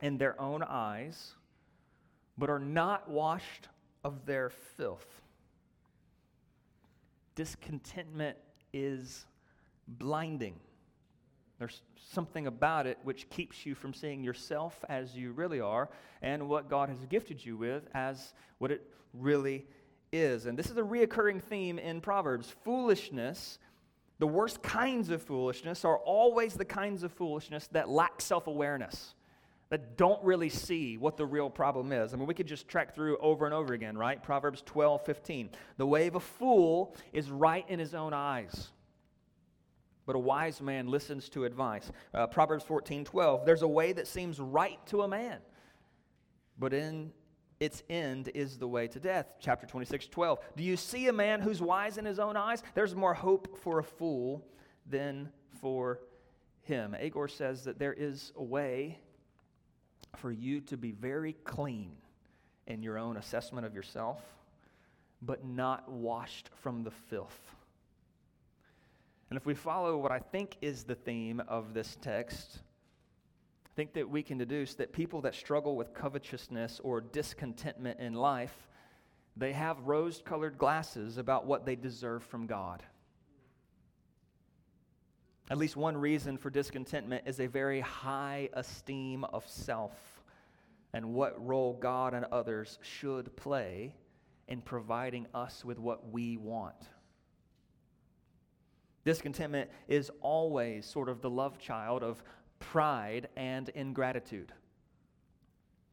in 0.01 0.17
their 0.17 0.39
own 0.39 0.63
eyes, 0.63 1.33
but 2.37 2.49
are 2.49 2.59
not 2.59 3.09
washed 3.09 3.67
of 4.07 4.25
their 4.25 4.49
filth. 4.49 5.21
Discontentment 7.35 8.37
is 8.71 9.25
blinding. 9.85 10.55
There's 11.59 11.81
something 12.13 12.47
about 12.47 12.87
it 12.87 12.97
which 13.03 13.29
keeps 13.29 13.65
you 13.65 13.75
from 13.75 13.93
seeing 13.93 14.23
yourself 14.23 14.85
as 14.87 15.13
you 15.13 15.33
really 15.33 15.59
are 15.59 15.89
and 16.21 16.47
what 16.47 16.69
God 16.69 16.87
has 16.87 17.05
gifted 17.09 17.45
you 17.45 17.57
with 17.57 17.83
as 17.93 18.33
what 18.59 18.71
it 18.71 18.89
really 19.13 19.65
is. 20.13 20.45
And 20.45 20.57
this 20.57 20.69
is 20.69 20.77
a 20.77 20.81
reoccurring 20.81 21.41
theme 21.41 21.77
in 21.77 21.99
Proverbs. 21.99 22.55
Foolishness, 22.63 23.59
the 24.19 24.27
worst 24.27 24.63
kinds 24.63 25.09
of 25.09 25.21
foolishness, 25.21 25.83
are 25.83 25.97
always 25.97 26.53
the 26.53 26.63
kinds 26.63 27.03
of 27.03 27.11
foolishness 27.11 27.67
that 27.73 27.89
lack 27.89 28.21
self 28.21 28.47
awareness 28.47 29.15
that 29.69 29.97
don't 29.97 30.23
really 30.23 30.49
see 30.49 30.97
what 30.97 31.17
the 31.17 31.25
real 31.25 31.49
problem 31.49 31.91
is. 31.91 32.13
I 32.13 32.17
mean, 32.17 32.27
we 32.27 32.33
could 32.33 32.47
just 32.47 32.67
track 32.67 32.95
through 32.95 33.17
over 33.17 33.45
and 33.45 33.53
over 33.53 33.73
again, 33.73 33.97
right? 33.97 34.21
Proverbs 34.21 34.63
12, 34.65 35.05
15. 35.05 35.49
The 35.77 35.85
way 35.85 36.07
of 36.07 36.15
a 36.15 36.19
fool 36.19 36.95
is 37.11 37.29
right 37.29 37.65
in 37.67 37.79
his 37.79 37.93
own 37.93 38.13
eyes, 38.13 38.69
but 40.05 40.15
a 40.15 40.19
wise 40.19 40.61
man 40.61 40.87
listens 40.87 41.27
to 41.29 41.43
advice. 41.43 41.91
Uh, 42.13 42.27
Proverbs 42.27 42.63
14, 42.63 43.03
12. 43.03 43.45
There's 43.45 43.61
a 43.61 43.67
way 43.67 43.91
that 43.93 44.07
seems 44.07 44.39
right 44.39 44.79
to 44.87 45.01
a 45.01 45.07
man, 45.07 45.39
but 46.57 46.73
in 46.73 47.11
its 47.59 47.83
end 47.89 48.29
is 48.33 48.57
the 48.57 48.67
way 48.67 48.87
to 48.87 48.99
death. 48.99 49.33
Chapter 49.39 49.67
26, 49.67 50.07
12. 50.07 50.39
Do 50.55 50.63
you 50.63 50.77
see 50.77 51.07
a 51.07 51.13
man 51.13 51.41
who's 51.41 51.61
wise 51.61 51.97
in 51.97 52.05
his 52.05 52.19
own 52.19 52.37
eyes? 52.37 52.63
There's 52.73 52.95
more 52.95 53.13
hope 53.13 53.57
for 53.57 53.79
a 53.79 53.83
fool 53.83 54.45
than 54.85 55.29
for 55.59 55.99
him. 56.61 56.95
Agur 56.99 57.27
says 57.27 57.63
that 57.63 57.79
there 57.79 57.93
is 57.93 58.31
a 58.35 58.43
way 58.43 58.99
for 60.15 60.31
you 60.31 60.61
to 60.61 60.77
be 60.77 60.91
very 60.91 61.33
clean 61.43 61.91
in 62.65 62.81
your 62.81 62.97
own 62.97 63.17
assessment 63.17 63.65
of 63.65 63.73
yourself, 63.73 64.21
but 65.21 65.45
not 65.45 65.89
washed 65.89 66.49
from 66.61 66.83
the 66.83 66.91
filth. 66.91 67.55
And 69.29 69.37
if 69.37 69.45
we 69.45 69.53
follow 69.53 69.97
what 69.97 70.11
I 70.11 70.19
think 70.19 70.57
is 70.61 70.83
the 70.83 70.95
theme 70.95 71.41
of 71.47 71.73
this 71.73 71.97
text, 72.01 72.59
I 73.65 73.69
think 73.75 73.93
that 73.93 74.09
we 74.09 74.23
can 74.23 74.37
deduce 74.37 74.75
that 74.75 74.93
people 74.93 75.21
that 75.21 75.35
struggle 75.35 75.75
with 75.75 75.93
covetousness 75.93 76.79
or 76.83 77.01
discontentment 77.01 77.99
in 77.99 78.13
life, 78.13 78.67
they 79.35 79.53
have 79.53 79.79
rose 79.81 80.21
colored 80.25 80.57
glasses 80.57 81.17
about 81.17 81.45
what 81.45 81.65
they 81.65 81.75
deserve 81.75 82.23
from 82.23 82.47
God. 82.47 82.83
At 85.49 85.57
least 85.57 85.77
one 85.77 85.95
reason 85.95 86.37
for 86.37 86.49
discontentment 86.49 87.23
is 87.25 87.39
a 87.39 87.47
very 87.47 87.79
high 87.79 88.49
esteem 88.53 89.23
of 89.25 89.47
self 89.47 90.21
and 90.93 91.13
what 91.13 91.45
role 91.45 91.77
God 91.79 92.13
and 92.13 92.25
others 92.31 92.79
should 92.81 93.35
play 93.35 93.93
in 94.47 94.61
providing 94.61 95.27
us 95.33 95.63
with 95.63 95.79
what 95.79 96.09
we 96.11 96.37
want. 96.37 96.75
Discontentment 99.05 99.69
is 99.87 100.11
always 100.21 100.85
sort 100.85 101.07
of 101.07 101.21
the 101.21 101.29
love 101.29 101.57
child 101.57 102.03
of 102.03 102.21
pride 102.59 103.29
and 103.37 103.69
ingratitude. 103.69 104.51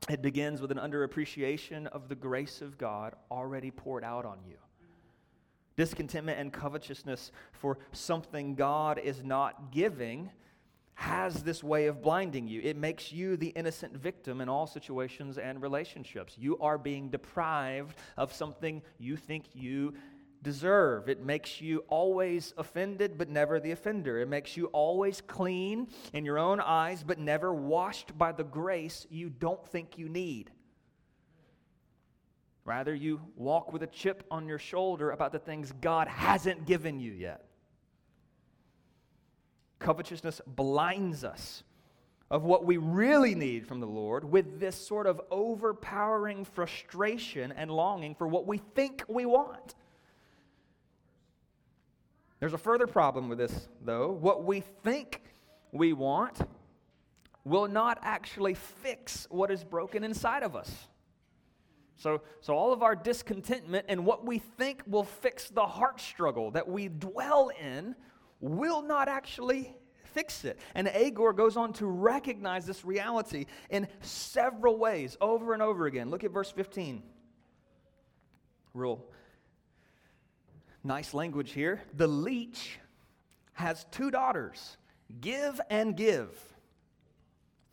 It 0.08 0.20
begins 0.20 0.60
with 0.60 0.72
an 0.72 0.78
underappreciation 0.78 1.86
of 1.86 2.08
the 2.08 2.14
grace 2.16 2.60
of 2.60 2.76
God 2.76 3.14
already 3.30 3.70
poured 3.70 4.02
out 4.02 4.24
on 4.24 4.38
you. 4.46 4.56
Discontentment 5.76 6.38
and 6.38 6.52
covetousness 6.52 7.32
for 7.52 7.78
something 7.92 8.54
God 8.54 8.98
is 8.98 9.22
not 9.24 9.72
giving 9.72 10.30
has 10.94 11.42
this 11.42 11.64
way 11.64 11.86
of 11.86 12.00
blinding 12.00 12.46
you. 12.46 12.60
It 12.62 12.76
makes 12.76 13.12
you 13.12 13.36
the 13.36 13.48
innocent 13.48 13.96
victim 13.96 14.40
in 14.40 14.48
all 14.48 14.66
situations 14.66 15.38
and 15.38 15.60
relationships. 15.60 16.36
You 16.38 16.56
are 16.58 16.78
being 16.78 17.10
deprived 17.10 17.96
of 18.16 18.32
something 18.32 18.80
you 18.98 19.16
think 19.16 19.46
you 19.54 19.94
deserve. 20.42 21.08
It 21.08 21.24
makes 21.24 21.60
you 21.60 21.84
always 21.88 22.54
offended, 22.56 23.18
but 23.18 23.28
never 23.28 23.58
the 23.58 23.72
offender. 23.72 24.20
It 24.20 24.28
makes 24.28 24.56
you 24.56 24.66
always 24.66 25.20
clean 25.20 25.88
in 26.12 26.24
your 26.24 26.38
own 26.38 26.60
eyes, 26.60 27.02
but 27.02 27.18
never 27.18 27.52
washed 27.52 28.16
by 28.16 28.30
the 28.30 28.44
grace 28.44 29.06
you 29.10 29.30
don't 29.30 29.66
think 29.66 29.98
you 29.98 30.08
need. 30.08 30.52
Rather, 32.64 32.94
you 32.94 33.20
walk 33.36 33.72
with 33.72 33.82
a 33.82 33.86
chip 33.86 34.24
on 34.30 34.46
your 34.46 34.58
shoulder 34.58 35.10
about 35.10 35.32
the 35.32 35.38
things 35.38 35.72
God 35.80 36.08
hasn't 36.08 36.66
given 36.66 36.98
you 36.98 37.12
yet. 37.12 37.44
Covetousness 39.80 40.40
blinds 40.46 41.24
us 41.24 41.62
of 42.30 42.42
what 42.42 42.64
we 42.64 42.78
really 42.78 43.34
need 43.34 43.66
from 43.66 43.80
the 43.80 43.86
Lord 43.86 44.24
with 44.24 44.58
this 44.58 44.74
sort 44.74 45.06
of 45.06 45.20
overpowering 45.30 46.46
frustration 46.46 47.52
and 47.52 47.70
longing 47.70 48.14
for 48.14 48.26
what 48.26 48.46
we 48.46 48.58
think 48.58 49.04
we 49.08 49.26
want. 49.26 49.74
There's 52.40 52.54
a 52.54 52.58
further 52.58 52.86
problem 52.86 53.28
with 53.28 53.38
this, 53.38 53.68
though. 53.84 54.10
What 54.10 54.44
we 54.44 54.60
think 54.82 55.22
we 55.70 55.92
want 55.92 56.40
will 57.44 57.68
not 57.68 57.98
actually 58.02 58.54
fix 58.54 59.26
what 59.30 59.50
is 59.50 59.62
broken 59.62 60.02
inside 60.02 60.42
of 60.42 60.56
us. 60.56 60.88
So, 62.04 62.20
so 62.42 62.52
all 62.52 62.70
of 62.70 62.82
our 62.82 62.94
discontentment 62.94 63.86
and 63.88 64.04
what 64.04 64.26
we 64.26 64.36
think 64.38 64.82
will 64.86 65.04
fix 65.04 65.48
the 65.48 65.64
heart 65.64 65.98
struggle 65.98 66.50
that 66.50 66.68
we 66.68 66.88
dwell 66.88 67.50
in 67.58 67.96
will 68.42 68.82
not 68.82 69.08
actually 69.08 69.74
fix 70.12 70.44
it. 70.44 70.58
And 70.74 70.86
Agur 70.86 71.32
goes 71.32 71.56
on 71.56 71.72
to 71.74 71.86
recognize 71.86 72.66
this 72.66 72.84
reality 72.84 73.46
in 73.70 73.88
several 74.02 74.76
ways 74.76 75.16
over 75.18 75.54
and 75.54 75.62
over 75.62 75.86
again. 75.86 76.10
Look 76.10 76.24
at 76.24 76.30
verse 76.30 76.50
15. 76.50 77.02
Real 78.74 79.02
nice 80.82 81.14
language 81.14 81.52
here. 81.52 81.80
The 81.94 82.06
leech 82.06 82.80
has 83.54 83.86
two 83.90 84.10
daughters 84.10 84.76
give 85.22 85.58
and 85.70 85.96
give. 85.96 86.53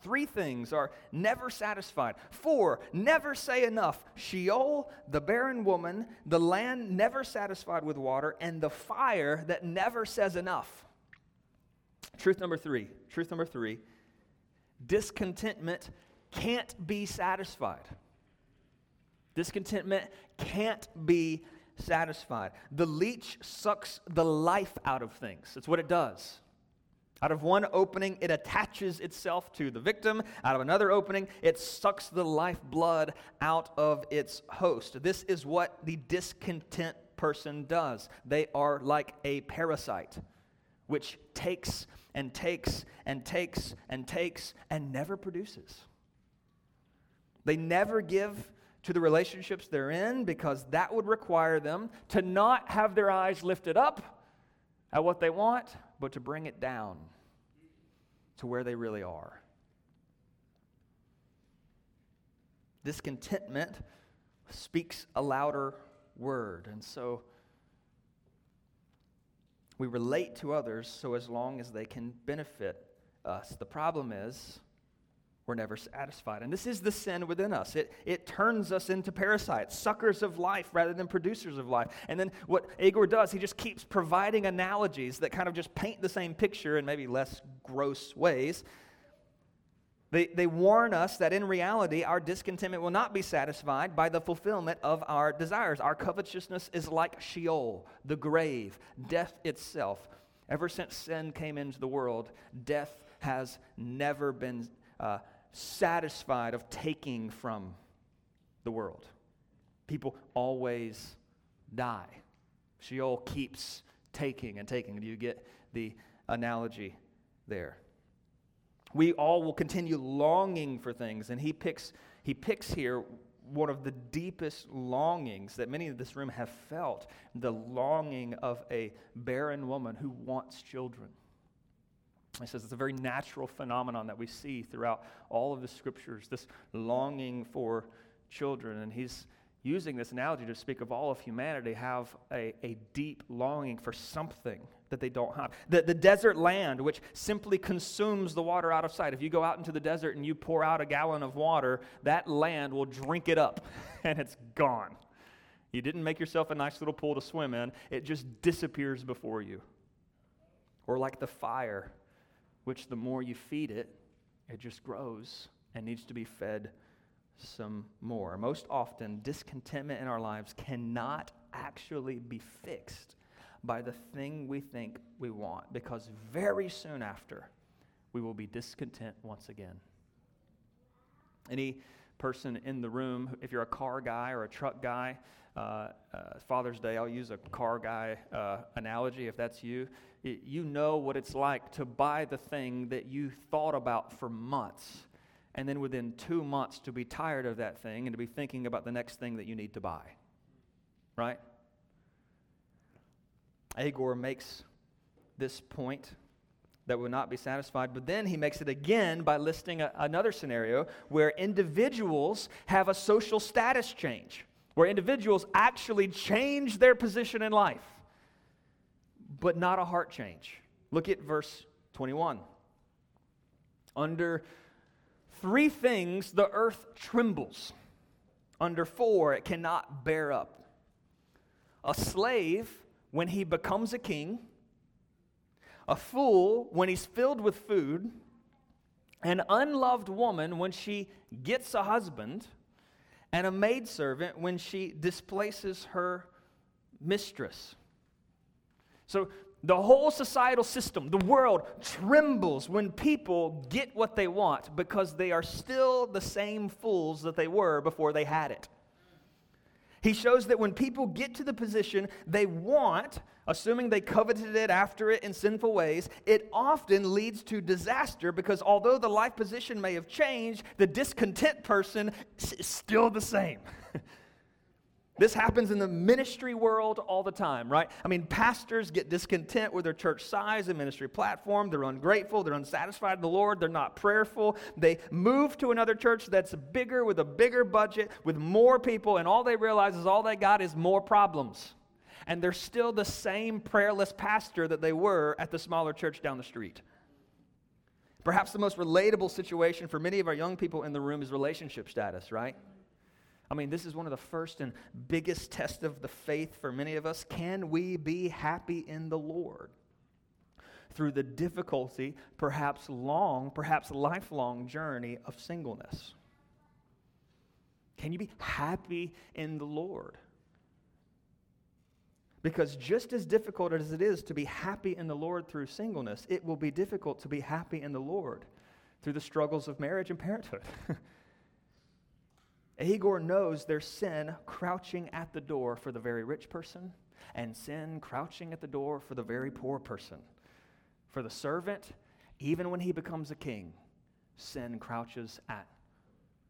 Three 0.02 0.26
things 0.26 0.72
are 0.72 0.90
never 1.12 1.50
satisfied. 1.50 2.16
Four, 2.30 2.80
never 2.92 3.34
say 3.34 3.64
enough. 3.64 4.04
Sheol, 4.14 4.90
the 5.08 5.20
barren 5.20 5.64
woman, 5.64 6.06
the 6.26 6.40
land 6.40 6.90
never 6.96 7.24
satisfied 7.24 7.84
with 7.84 7.96
water, 7.96 8.36
and 8.40 8.60
the 8.60 8.70
fire 8.70 9.44
that 9.46 9.64
never 9.64 10.04
says 10.04 10.36
enough. 10.36 10.84
Truth 12.18 12.40
number 12.40 12.56
three. 12.56 12.88
Truth 13.10 13.30
number 13.30 13.46
three 13.46 13.78
discontentment 14.86 15.90
can't 16.30 16.74
be 16.86 17.06
satisfied. 17.06 17.86
Discontentment 19.34 20.04
can't 20.36 20.88
be 21.06 21.44
satisfied. 21.76 22.52
The 22.70 22.86
leech 22.86 23.38
sucks 23.42 24.00
the 24.08 24.24
life 24.24 24.76
out 24.84 25.02
of 25.02 25.12
things. 25.12 25.52
That's 25.54 25.68
what 25.68 25.78
it 25.78 25.88
does. 25.88 26.40
Out 27.22 27.30
of 27.30 27.44
one 27.44 27.66
opening, 27.72 28.18
it 28.20 28.32
attaches 28.32 28.98
itself 28.98 29.52
to 29.52 29.70
the 29.70 29.78
victim. 29.78 30.22
Out 30.42 30.56
of 30.56 30.60
another 30.60 30.90
opening, 30.90 31.28
it 31.40 31.56
sucks 31.56 32.08
the 32.08 32.24
lifeblood 32.24 33.14
out 33.40 33.70
of 33.78 34.04
its 34.10 34.42
host. 34.48 35.00
This 35.02 35.22
is 35.24 35.46
what 35.46 35.78
the 35.84 35.96
discontent 36.08 36.96
person 37.16 37.64
does. 37.66 38.08
They 38.24 38.48
are 38.54 38.80
like 38.80 39.14
a 39.22 39.42
parasite, 39.42 40.18
which 40.88 41.16
takes 41.32 41.86
and 42.12 42.34
takes 42.34 42.84
and 43.06 43.24
takes 43.24 43.76
and 43.88 44.06
takes 44.06 44.52
and 44.68 44.90
never 44.90 45.16
produces. 45.16 45.82
They 47.44 47.56
never 47.56 48.00
give 48.00 48.50
to 48.82 48.92
the 48.92 49.00
relationships 49.00 49.68
they're 49.68 49.92
in 49.92 50.24
because 50.24 50.64
that 50.70 50.92
would 50.92 51.06
require 51.06 51.60
them 51.60 51.90
to 52.08 52.20
not 52.20 52.68
have 52.68 52.96
their 52.96 53.12
eyes 53.12 53.44
lifted 53.44 53.76
up 53.76 54.21
at 54.92 55.02
what 55.02 55.20
they 55.20 55.30
want, 55.30 55.66
but 56.00 56.12
to 56.12 56.20
bring 56.20 56.46
it 56.46 56.60
down 56.60 56.96
to 58.38 58.46
where 58.46 58.64
they 58.64 58.74
really 58.74 59.02
are. 59.02 59.40
Discontentment 62.84 63.72
speaks 64.50 65.06
a 65.14 65.22
louder 65.22 65.74
word. 66.16 66.68
And 66.70 66.82
so 66.82 67.22
we 69.78 69.86
relate 69.86 70.36
to 70.36 70.52
others 70.52 70.88
so 70.88 71.14
as 71.14 71.28
long 71.28 71.60
as 71.60 71.70
they 71.70 71.84
can 71.84 72.12
benefit 72.26 72.84
us. 73.24 73.56
The 73.58 73.64
problem 73.64 74.12
is, 74.12 74.60
we're 75.46 75.54
never 75.54 75.76
satisfied. 75.76 76.42
And 76.42 76.52
this 76.52 76.66
is 76.66 76.80
the 76.80 76.92
sin 76.92 77.26
within 77.26 77.52
us. 77.52 77.74
It, 77.74 77.92
it 78.04 78.26
turns 78.26 78.70
us 78.70 78.90
into 78.90 79.10
parasites, 79.10 79.76
suckers 79.76 80.22
of 80.22 80.38
life 80.38 80.70
rather 80.72 80.94
than 80.94 81.08
producers 81.08 81.58
of 81.58 81.68
life. 81.68 81.88
And 82.08 82.18
then 82.18 82.30
what 82.46 82.66
Agur 82.78 83.06
does, 83.06 83.32
he 83.32 83.38
just 83.38 83.56
keeps 83.56 83.82
providing 83.82 84.46
analogies 84.46 85.18
that 85.18 85.32
kind 85.32 85.48
of 85.48 85.54
just 85.54 85.74
paint 85.74 86.00
the 86.00 86.08
same 86.08 86.34
picture 86.34 86.78
in 86.78 86.84
maybe 86.84 87.06
less 87.06 87.40
gross 87.64 88.14
ways. 88.14 88.62
They, 90.12 90.26
they 90.26 90.46
warn 90.46 90.92
us 90.94 91.16
that 91.16 91.32
in 91.32 91.42
reality, 91.44 92.04
our 92.04 92.20
discontentment 92.20 92.82
will 92.82 92.90
not 92.90 93.14
be 93.14 93.22
satisfied 93.22 93.96
by 93.96 94.10
the 94.10 94.20
fulfillment 94.20 94.78
of 94.82 95.02
our 95.08 95.32
desires. 95.32 95.80
Our 95.80 95.94
covetousness 95.94 96.70
is 96.72 96.86
like 96.86 97.20
Sheol, 97.20 97.86
the 98.04 98.16
grave, 98.16 98.78
death 99.08 99.32
itself. 99.42 100.06
Ever 100.50 100.68
since 100.68 100.94
sin 100.94 101.32
came 101.32 101.56
into 101.56 101.80
the 101.80 101.88
world, 101.88 102.30
death 102.64 102.94
has 103.20 103.58
never 103.78 104.32
been 104.32 104.68
uh, 105.00 105.18
satisfied 105.52 106.54
of 106.54 106.68
taking 106.70 107.30
from 107.30 107.74
the 108.64 108.70
world. 108.70 109.06
People 109.86 110.16
always 110.34 111.16
die. 111.74 112.08
Sheol 112.78 113.18
keeps 113.18 113.82
taking 114.12 114.58
and 114.58 114.66
taking. 114.66 114.96
Do 114.96 115.06
you 115.06 115.16
get 115.16 115.46
the 115.72 115.94
analogy 116.28 116.96
there? 117.46 117.76
We 118.94 119.12
all 119.12 119.42
will 119.42 119.52
continue 119.52 119.96
longing 119.96 120.78
for 120.78 120.92
things, 120.92 121.30
and 121.30 121.40
he 121.40 121.52
picks, 121.52 121.92
he 122.22 122.34
picks 122.34 122.72
here 122.72 123.04
one 123.52 123.70
of 123.70 123.84
the 123.84 123.90
deepest 123.90 124.70
longings 124.70 125.56
that 125.56 125.68
many 125.68 125.88
of 125.88 125.98
this 125.98 126.16
room 126.16 126.28
have 126.28 126.50
felt 126.68 127.06
the 127.34 127.52
longing 127.52 128.34
of 128.34 128.64
a 128.70 128.92
barren 129.16 129.68
woman 129.68 129.96
who 129.96 130.10
wants 130.10 130.62
children. 130.62 131.08
He 132.40 132.46
says 132.46 132.64
it's 132.64 132.72
a 132.72 132.76
very 132.76 132.94
natural 132.94 133.46
phenomenon 133.46 134.06
that 134.06 134.16
we 134.16 134.26
see 134.26 134.62
throughout 134.62 135.04
all 135.28 135.52
of 135.52 135.60
the 135.60 135.68
scriptures, 135.68 136.28
this 136.28 136.46
longing 136.72 137.44
for 137.44 137.84
children. 138.30 138.78
And 138.78 138.90
he's 138.90 139.26
using 139.62 139.96
this 139.96 140.12
analogy 140.12 140.46
to 140.46 140.54
speak 140.54 140.80
of 140.80 140.90
all 140.90 141.10
of 141.10 141.20
humanity 141.20 141.74
have 141.74 142.14
a, 142.32 142.54
a 142.64 142.76
deep 142.94 143.22
longing 143.28 143.76
for 143.76 143.92
something 143.92 144.60
that 144.88 144.98
they 144.98 145.10
don't 145.10 145.36
have. 145.36 145.52
The, 145.68 145.82
the 145.82 145.94
desert 145.94 146.38
land, 146.38 146.80
which 146.80 147.00
simply 147.12 147.58
consumes 147.58 148.34
the 148.34 148.42
water 148.42 148.72
out 148.72 148.86
of 148.86 148.92
sight. 148.92 149.12
If 149.12 149.20
you 149.20 149.28
go 149.28 149.44
out 149.44 149.58
into 149.58 149.70
the 149.70 149.80
desert 149.80 150.16
and 150.16 150.24
you 150.24 150.34
pour 150.34 150.64
out 150.64 150.80
a 150.80 150.86
gallon 150.86 151.22
of 151.22 151.36
water, 151.36 151.80
that 152.02 152.28
land 152.28 152.72
will 152.72 152.86
drink 152.86 153.28
it 153.28 153.36
up 153.36 153.66
and 154.04 154.18
it's 154.18 154.38
gone. 154.54 154.96
You 155.70 155.82
didn't 155.82 156.02
make 156.02 156.18
yourself 156.18 156.50
a 156.50 156.54
nice 156.54 156.80
little 156.80 156.94
pool 156.94 157.14
to 157.14 157.20
swim 157.20 157.52
in, 157.52 157.72
it 157.90 158.04
just 158.04 158.24
disappears 158.40 159.04
before 159.04 159.42
you. 159.42 159.60
Or 160.86 160.98
like 160.98 161.20
the 161.20 161.26
fire 161.26 161.92
which 162.64 162.88
the 162.88 162.96
more 162.96 163.22
you 163.22 163.34
feed 163.34 163.70
it, 163.70 163.88
it 164.48 164.60
just 164.60 164.82
grows 164.84 165.48
and 165.74 165.84
needs 165.84 166.04
to 166.04 166.14
be 166.14 166.24
fed 166.24 166.70
some 167.38 167.86
more. 168.00 168.36
Most 168.36 168.66
often, 168.70 169.20
discontentment 169.22 170.00
in 170.00 170.06
our 170.06 170.20
lives 170.20 170.54
cannot 170.56 171.32
actually 171.52 172.16
be 172.16 172.40
fixed 172.62 173.16
by 173.64 173.80
the 173.80 173.92
thing 174.14 174.48
we 174.48 174.60
think 174.60 174.98
we 175.18 175.30
want, 175.30 175.72
because 175.72 176.10
very 176.32 176.68
soon 176.68 177.02
after, 177.02 177.48
we 178.12 178.20
will 178.20 178.34
be 178.34 178.46
discontent 178.46 179.14
once 179.22 179.48
again. 179.48 179.80
Any 181.50 181.78
person 182.18 182.60
in 182.64 182.80
the 182.80 182.90
room, 182.90 183.36
if 183.40 183.52
you're 183.52 183.62
a 183.62 183.66
car 183.66 184.00
guy 184.00 184.30
or 184.30 184.44
a 184.44 184.48
truck 184.48 184.82
guy, 184.82 185.18
Father's 186.48 186.80
Day, 186.80 186.96
I'll 186.96 187.08
use 187.08 187.30
a 187.30 187.36
car 187.36 187.78
guy 187.78 188.16
uh, 188.32 188.58
analogy 188.76 189.28
if 189.28 189.36
that's 189.36 189.62
you 189.62 189.88
you 190.22 190.62
know 190.62 190.98
what 190.98 191.16
it's 191.16 191.34
like 191.34 191.72
to 191.72 191.84
buy 191.84 192.24
the 192.24 192.38
thing 192.38 192.88
that 192.90 193.06
you 193.06 193.32
thought 193.50 193.74
about 193.74 194.18
for 194.18 194.28
months, 194.28 194.98
and 195.54 195.68
then 195.68 195.80
within 195.80 196.12
two 196.16 196.44
months 196.44 196.78
to 196.80 196.92
be 196.92 197.04
tired 197.04 197.44
of 197.44 197.56
that 197.56 197.82
thing 197.82 198.06
and 198.06 198.14
to 198.14 198.18
be 198.18 198.26
thinking 198.26 198.66
about 198.66 198.84
the 198.84 198.92
next 198.92 199.18
thing 199.18 199.36
that 199.36 199.46
you 199.46 199.56
need 199.56 199.74
to 199.74 199.80
buy. 199.80 200.02
Right? 201.16 201.38
Agur 203.76 204.14
makes 204.14 204.62
this 205.38 205.60
point 205.60 206.14
that 206.86 206.98
would 206.98 207.10
not 207.10 207.30
be 207.30 207.36
satisfied, 207.36 207.94
but 207.94 208.06
then 208.06 208.26
he 208.26 208.36
makes 208.36 208.60
it 208.60 208.68
again 208.68 209.22
by 209.22 209.36
listing 209.36 209.80
a, 209.80 209.92
another 209.96 210.32
scenario 210.32 210.86
where 211.08 211.30
individuals 211.30 212.48
have 212.66 212.88
a 212.88 212.94
social 212.94 213.40
status 213.40 213.92
change, 213.92 214.44
where 214.74 214.88
individuals 214.88 215.46
actually 215.54 216.08
change 216.08 216.78
their 216.78 216.94
position 216.94 217.42
in 217.42 217.52
life 217.52 217.82
but 219.42 219.56
not 219.56 219.80
a 219.80 219.84
heart 219.84 220.08
change. 220.08 220.60
Look 220.92 221.08
at 221.08 221.20
verse 221.20 221.66
21. 221.94 222.38
Under 223.96 224.44
three 225.40 225.68
things, 225.68 226.30
the 226.30 226.48
earth 226.52 226.94
trembles. 226.94 227.72
Under 228.60 228.84
four, 228.84 229.34
it 229.34 229.44
cannot 229.44 230.04
bear 230.04 230.32
up. 230.32 230.62
A 231.84 231.92
slave, 231.92 232.70
when 233.10 233.28
he 233.28 233.42
becomes 233.42 233.92
a 233.92 233.98
king, 233.98 234.38
a 235.88 235.96
fool, 235.96 236.68
when 236.70 236.88
he's 236.88 237.04
filled 237.04 237.40
with 237.40 237.56
food, 237.56 238.12
an 239.24 239.42
unloved 239.48 240.08
woman, 240.08 240.58
when 240.58 240.70
she 240.70 241.08
gets 241.42 241.74
a 241.74 241.82
husband, 241.82 242.46
and 243.32 243.46
a 243.46 243.50
maidservant, 243.50 244.38
when 244.38 244.58
she 244.58 244.94
displaces 244.98 245.84
her 245.92 246.26
mistress. 247.00 247.74
So 249.06 249.28
The 249.64 249.80
whole 249.80 250.10
societal 250.10 250.64
system, 250.64 251.08
the 251.08 251.18
world 251.18 251.62
trembles 251.80 252.68
when 252.68 252.90
people 252.90 253.64
get 253.68 253.94
what 253.94 254.16
they 254.16 254.26
want 254.26 254.74
because 254.74 255.14
they 255.14 255.30
are 255.30 255.42
still 255.42 256.06
the 256.06 256.20
same 256.20 256.68
fools 256.68 257.22
that 257.22 257.36
they 257.36 257.46
were 257.46 257.80
before 257.80 258.12
they 258.12 258.24
had 258.24 258.50
it. 258.50 258.68
He 260.00 260.14
shows 260.14 260.48
that 260.48 260.58
when 260.58 260.72
people 260.72 261.06
get 261.06 261.36
to 261.36 261.44
the 261.44 261.54
position 261.54 262.08
they 262.26 262.44
want, 262.44 263.20
assuming 263.46 263.90
they 263.90 264.00
coveted 264.00 264.54
it 264.54 264.70
after 264.70 265.10
it 265.10 265.22
in 265.22 265.32
sinful 265.32 265.72
ways, 265.72 266.08
it 266.26 266.48
often 266.52 267.14
leads 267.14 267.42
to 267.44 267.60
disaster 267.60 268.32
because 268.32 268.62
although 268.62 268.98
the 268.98 269.08
life 269.08 269.36
position 269.36 269.80
may 269.80 269.94
have 269.94 270.06
changed, 270.06 270.62
the 270.76 270.86
discontent 270.86 271.62
person 271.62 272.12
is 272.38 272.66
still 272.66 273.10
the 273.10 273.20
same. 273.20 273.58
This 275.18 275.34
happens 275.34 275.70
in 275.70 275.78
the 275.78 275.86
ministry 275.86 276.54
world 276.54 276.98
all 276.98 277.22
the 277.22 277.30
time, 277.30 277.70
right? 277.70 277.88
I 278.04 278.08
mean, 278.08 278.22
pastors 278.24 278.90
get 278.90 279.10
discontent 279.10 279.72
with 279.72 279.84
their 279.84 279.92
church 279.92 280.24
size 280.24 280.68
and 280.68 280.78
ministry 280.78 281.06
platform. 281.06 281.68
They're 281.68 281.82
ungrateful. 281.82 282.42
They're 282.42 282.54
unsatisfied 282.54 283.18
with 283.18 283.22
the 283.22 283.28
Lord. 283.28 283.60
They're 283.60 283.68
not 283.68 283.94
prayerful. 283.94 284.56
They 284.76 284.98
move 285.10 285.58
to 285.58 285.70
another 285.70 285.94
church 285.94 286.26
that's 286.26 286.54
bigger, 286.72 287.04
with 287.04 287.18
a 287.18 287.24
bigger 287.24 287.62
budget, 287.62 288.10
with 288.24 288.36
more 288.36 288.80
people, 288.80 289.18
and 289.18 289.28
all 289.28 289.44
they 289.44 289.54
realize 289.54 289.94
is 289.94 290.06
all 290.06 290.22
they 290.22 290.34
got 290.34 290.62
is 290.62 290.74
more 290.74 291.02
problems. 291.02 291.74
And 292.26 292.42
they're 292.42 292.52
still 292.52 292.92
the 292.92 293.04
same 293.04 293.60
prayerless 293.60 294.12
pastor 294.16 294.68
that 294.68 294.80
they 294.80 294.92
were 294.92 295.36
at 295.38 295.50
the 295.50 295.58
smaller 295.58 295.92
church 295.92 296.22
down 296.22 296.38
the 296.38 296.44
street. 296.44 296.82
Perhaps 298.24 298.52
the 298.52 298.58
most 298.58 298.76
relatable 298.76 299.30
situation 299.30 299.88
for 299.88 299.98
many 299.98 300.20
of 300.20 300.28
our 300.28 300.34
young 300.34 300.56
people 300.56 300.84
in 300.84 300.92
the 300.92 301.00
room 301.00 301.22
is 301.22 301.32
relationship 301.32 301.88
status, 301.88 302.30
right? 302.30 302.54
I 303.50 303.54
mean, 303.54 303.68
this 303.68 303.84
is 303.84 303.94
one 303.94 304.06
of 304.06 304.10
the 304.10 304.16
first 304.16 304.60
and 304.60 304.72
biggest 305.08 305.50
tests 305.50 305.82
of 305.82 306.00
the 306.00 306.08
faith 306.08 306.58
for 306.60 306.72
many 306.72 306.96
of 306.96 307.04
us. 307.04 307.24
Can 307.28 307.68
we 307.68 307.96
be 307.96 308.28
happy 308.28 308.78
in 308.86 309.08
the 309.08 309.18
Lord? 309.18 309.70
Through 310.94 311.12
the 311.12 311.22
difficulty, 311.22 312.16
perhaps 312.36 312.88
long, 312.88 313.50
perhaps 313.50 313.90
lifelong 313.90 314.68
journey 314.68 315.18
of 315.24 315.38
singleness. 315.38 316.14
Can 317.96 318.12
you 318.12 318.18
be 318.18 318.30
happy 318.38 319.12
in 319.34 319.58
the 319.58 319.64
Lord? 319.64 320.16
Because 322.42 322.74
just 322.76 323.12
as 323.12 323.24
difficult 323.24 323.72
as 323.72 323.92
it 323.92 324.02
is 324.02 324.22
to 324.24 324.34
be 324.34 324.44
happy 324.44 324.96
in 324.96 325.06
the 325.06 325.14
Lord 325.14 325.46
through 325.46 325.66
singleness, 325.66 326.26
it 326.28 326.44
will 326.44 326.56
be 326.56 326.72
difficult 326.72 327.20
to 327.20 327.28
be 327.28 327.40
happy 327.40 327.82
in 327.82 327.92
the 327.92 328.00
Lord 328.00 328.44
through 329.02 329.12
the 329.12 329.20
struggles 329.20 329.68
of 329.68 329.78
marriage 329.78 330.10
and 330.10 330.18
parenthood. 330.18 330.62
Agur 332.78 333.20
knows 333.20 333.64
there's 333.64 333.86
sin 333.86 334.34
crouching 334.44 335.08
at 335.10 335.32
the 335.32 335.40
door 335.40 335.76
for 335.76 335.92
the 335.92 336.00
very 336.00 336.24
rich 336.24 336.48
person 336.48 336.92
and 337.34 337.56
sin 337.56 338.00
crouching 338.00 338.52
at 338.52 338.60
the 338.60 338.66
door 338.66 338.98
for 338.98 339.14
the 339.14 339.22
very 339.22 339.50
poor 339.50 339.78
person. 339.78 340.18
For 341.12 341.22
the 341.22 341.30
servant, 341.30 341.92
even 342.40 342.70
when 342.70 342.80
he 342.80 342.90
becomes 342.90 343.30
a 343.30 343.36
king, 343.36 343.72
sin 344.36 344.78
crouches 344.78 345.40
at 345.48 345.68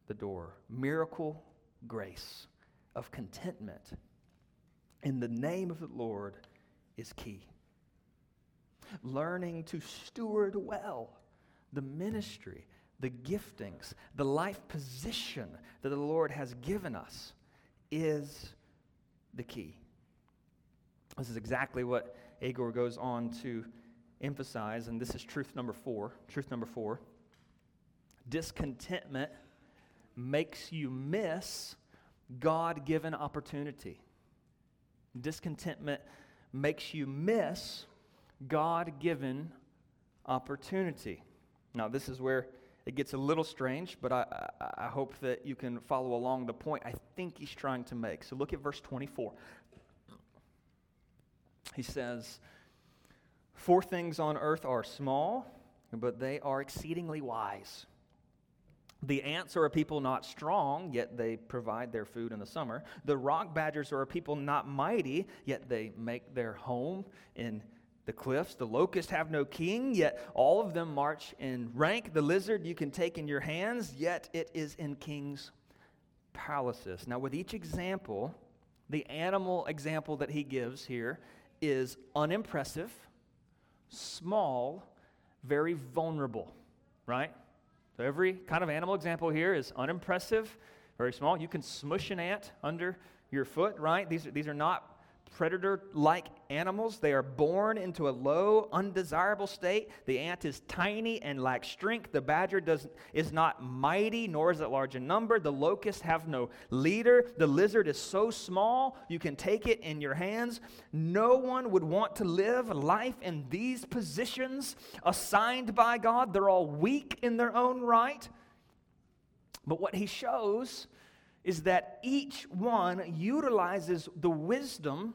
the 0.06 0.14
door. 0.14 0.54
Miracle 0.70 1.42
grace 1.86 2.46
of 2.94 3.10
contentment 3.10 3.92
in 5.02 5.20
the 5.20 5.28
name 5.28 5.70
of 5.70 5.80
the 5.80 5.88
Lord 5.92 6.36
is 6.96 7.12
key. 7.14 7.46
Learning 9.02 9.64
to 9.64 9.80
steward 9.80 10.54
well 10.56 11.10
the 11.72 11.82
ministry 11.82 12.66
the 13.02 13.10
giftings, 13.10 13.92
the 14.14 14.24
life 14.24 14.66
position 14.68 15.48
that 15.82 15.90
the 15.90 15.96
Lord 15.96 16.30
has 16.30 16.54
given 16.62 16.96
us 16.96 17.32
is 17.90 18.54
the 19.34 19.42
key. 19.42 19.76
This 21.18 21.28
is 21.28 21.36
exactly 21.36 21.84
what 21.84 22.16
Agur 22.40 22.70
goes 22.70 22.96
on 22.96 23.30
to 23.42 23.64
emphasize, 24.22 24.86
and 24.86 25.00
this 25.00 25.14
is 25.14 25.22
truth 25.22 25.54
number 25.54 25.72
four. 25.72 26.12
Truth 26.28 26.50
number 26.50 26.64
four 26.64 27.00
discontentment 28.28 29.32
makes 30.14 30.70
you 30.70 30.88
miss 30.88 31.74
God 32.38 32.86
given 32.86 33.14
opportunity. 33.14 34.00
Discontentment 35.18 36.00
makes 36.52 36.94
you 36.94 37.06
miss 37.06 37.86
God 38.48 38.94
given 38.98 39.52
opportunity. 40.26 41.22
Now, 41.74 41.88
this 41.88 42.08
is 42.08 42.20
where 42.20 42.46
it 42.86 42.94
gets 42.94 43.12
a 43.12 43.18
little 43.18 43.44
strange, 43.44 43.98
but 44.00 44.12
I, 44.12 44.24
I, 44.60 44.86
I, 44.86 44.88
hope 44.88 45.14
that 45.20 45.46
you 45.46 45.54
can 45.54 45.78
follow 45.80 46.14
along 46.14 46.46
the 46.46 46.52
point 46.52 46.82
I 46.84 46.94
think 47.16 47.38
he's 47.38 47.52
trying 47.52 47.84
to 47.84 47.94
make. 47.94 48.24
So 48.24 48.34
look 48.34 48.52
at 48.52 48.60
verse 48.60 48.80
24. 48.80 49.32
He 51.76 51.82
says, 51.82 52.40
Four 53.54 53.82
things 53.82 54.18
on 54.18 54.36
earth 54.36 54.64
are 54.64 54.82
small, 54.82 55.46
but 55.92 56.18
they 56.18 56.40
are 56.40 56.60
exceedingly 56.60 57.20
wise. 57.20 57.86
The 59.04 59.22
ants 59.22 59.56
are 59.56 59.64
a 59.64 59.70
people 59.70 60.00
not 60.00 60.24
strong, 60.24 60.92
yet 60.92 61.16
they 61.16 61.36
provide 61.36 61.92
their 61.92 62.04
food 62.04 62.32
in 62.32 62.38
the 62.38 62.46
summer. 62.46 62.84
The 63.04 63.16
rock 63.16 63.54
badgers 63.54 63.92
are 63.92 64.02
a 64.02 64.06
people 64.06 64.36
not 64.36 64.68
mighty, 64.68 65.26
yet 65.44 65.68
they 65.68 65.92
make 65.96 66.34
their 66.34 66.52
home 66.52 67.04
in 67.34 67.62
the 68.04 68.12
cliffs, 68.12 68.54
the 68.56 68.66
locusts 68.66 69.12
have 69.12 69.30
no 69.30 69.44
king, 69.44 69.94
yet 69.94 70.28
all 70.34 70.60
of 70.60 70.74
them 70.74 70.92
march 70.94 71.34
in 71.38 71.70
rank. 71.74 72.12
The 72.12 72.22
lizard 72.22 72.66
you 72.66 72.74
can 72.74 72.90
take 72.90 73.16
in 73.16 73.28
your 73.28 73.40
hands, 73.40 73.94
yet 73.96 74.28
it 74.32 74.50
is 74.54 74.74
in 74.74 74.96
kings' 74.96 75.52
palaces. 76.32 77.06
Now, 77.06 77.20
with 77.20 77.34
each 77.34 77.54
example, 77.54 78.34
the 78.90 79.06
animal 79.06 79.66
example 79.66 80.16
that 80.16 80.30
he 80.30 80.42
gives 80.42 80.84
here 80.84 81.20
is 81.60 81.96
unimpressive, 82.16 82.92
small, 83.88 84.84
very 85.44 85.74
vulnerable, 85.74 86.52
right? 87.06 87.32
So, 87.96 88.04
every 88.04 88.32
kind 88.32 88.62
of 88.62 88.70
animal 88.70 88.94
example 88.94 89.28
here 89.28 89.54
is 89.54 89.72
unimpressive, 89.76 90.56
very 90.96 91.12
small. 91.12 91.36
You 91.36 91.48
can 91.48 91.62
smush 91.62 92.10
an 92.10 92.20
ant 92.20 92.52
under 92.62 92.96
your 93.30 93.44
foot, 93.44 93.78
right? 93.78 94.08
These 94.08 94.26
are, 94.26 94.30
these 94.30 94.48
are 94.48 94.54
not 94.54 94.91
predator 95.34 95.82
like 95.92 96.26
animals. 96.50 96.98
They 96.98 97.12
are 97.12 97.22
born 97.22 97.78
into 97.78 98.08
a 98.08 98.10
low, 98.10 98.68
undesirable 98.72 99.46
state. 99.46 99.90
The 100.06 100.18
ant 100.18 100.44
is 100.44 100.60
tiny 100.68 101.20
and 101.22 101.42
lacks 101.42 101.68
strength. 101.68 102.12
The 102.12 102.20
badger 102.20 102.60
does, 102.60 102.86
is 103.12 103.32
not 103.32 103.62
mighty, 103.62 104.28
nor 104.28 104.50
is 104.50 104.60
it 104.60 104.68
large 104.68 104.94
in 104.94 105.06
number. 105.06 105.38
The 105.38 105.52
locusts 105.52 106.02
have 106.02 106.28
no 106.28 106.50
leader. 106.70 107.30
The 107.38 107.46
lizard 107.46 107.88
is 107.88 107.98
so 107.98 108.30
small, 108.30 108.96
you 109.08 109.18
can 109.18 109.36
take 109.36 109.66
it 109.66 109.80
in 109.80 110.00
your 110.00 110.14
hands. 110.14 110.60
No 110.92 111.36
one 111.36 111.70
would 111.70 111.84
want 111.84 112.16
to 112.16 112.24
live 112.24 112.68
life 112.68 113.16
in 113.22 113.46
these 113.48 113.84
positions 113.84 114.76
assigned 115.04 115.74
by 115.74 115.98
God. 115.98 116.32
They're 116.32 116.48
all 116.48 116.66
weak 116.66 117.18
in 117.22 117.36
their 117.36 117.54
own 117.56 117.80
right. 117.80 118.28
But 119.66 119.80
what 119.80 119.94
he 119.94 120.06
shows 120.06 120.86
is 121.44 121.62
that 121.62 121.98
each 122.02 122.46
one 122.50 123.14
utilizes 123.16 124.08
the 124.16 124.30
wisdom, 124.30 125.14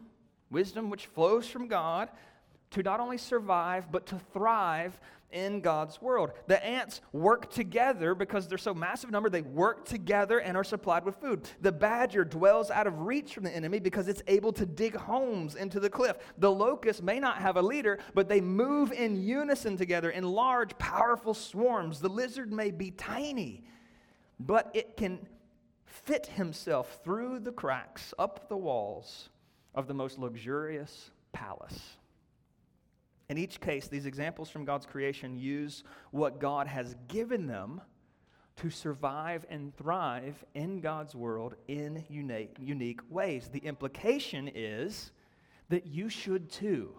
wisdom 0.50 0.90
which 0.90 1.08
flows 1.08 1.48
from 1.48 1.68
God, 1.68 2.10
to 2.72 2.84
not 2.84 3.00
only 3.00 3.18
survive, 3.18 3.92
but 3.92 4.06
to 4.08 4.20
thrive 4.34 5.00
in 5.32 5.60
God's 5.60 6.02
world. 6.02 6.32
The 6.48 6.64
ants 6.66 7.02
work 7.12 7.52
together 7.52 8.16
because 8.16 8.48
they're 8.48 8.58
so 8.58 8.74
massive 8.74 9.12
number, 9.12 9.30
they 9.30 9.42
work 9.42 9.86
together 9.86 10.40
and 10.40 10.56
are 10.56 10.64
supplied 10.64 11.04
with 11.04 11.16
food. 11.18 11.50
The 11.62 11.72
badger 11.72 12.24
dwells 12.24 12.72
out 12.72 12.88
of 12.88 13.02
reach 13.02 13.34
from 13.34 13.44
the 13.44 13.56
enemy 13.56 13.80
because 13.80 14.08
it's 14.08 14.24
able 14.28 14.54
to 14.54 14.66
dig 14.66 14.96
homes 14.96 15.56
into 15.56 15.80
the 15.80 15.90
cliff. 15.90 16.18
The 16.38 16.52
locust 16.52 17.04
may 17.04 17.20
not 17.20 17.40
have 17.40 17.58
a 17.58 17.62
leader, 17.62 18.00
but 18.14 18.30
they 18.30 18.42
move 18.42 18.92
in 18.92 19.22
unison 19.22 19.76
together 19.76 20.10
in 20.10 20.24
large, 20.24 20.78
powerful 20.78 21.34
swarms. 21.34 22.00
The 22.00 22.10
lizard 22.10 22.54
may 22.54 22.72
be 22.72 22.92
tiny, 22.92 23.64
but 24.40 24.72
it 24.74 24.96
can 24.96 25.20
fit 26.06 26.28
himself 26.28 27.00
through 27.04 27.40
the 27.40 27.52
cracks 27.52 28.14
up 28.18 28.50
the 28.50 28.58
walls 28.58 29.30
of 29.76 29.88
the 29.88 29.94
most 29.94 30.18
luxurious 30.18 31.12
palace. 31.32 31.98
In 33.30 33.38
each 33.38 33.60
case, 33.60 33.88
these 33.88 34.06
examples 34.06 34.50
from 34.50 34.66
God's 34.66 34.86
creation 34.86 35.38
use 35.38 35.84
what 36.12 36.40
God 36.40 36.68
has 36.68 36.96
given 37.08 37.46
them 37.46 37.82
to 38.58 38.70
survive 38.70 39.46
and 39.50 39.76
thrive 39.76 40.44
in 40.56 40.80
God's 40.80 41.14
world 41.14 41.56
in 41.68 42.04
unique, 42.10 42.56
unique 42.60 43.02
ways. 43.10 43.50
The 43.52 43.60
implication 43.60 44.50
is 44.54 45.12
that 45.70 45.86
you 45.86 46.10
should 46.10 46.50
too. 46.50 46.96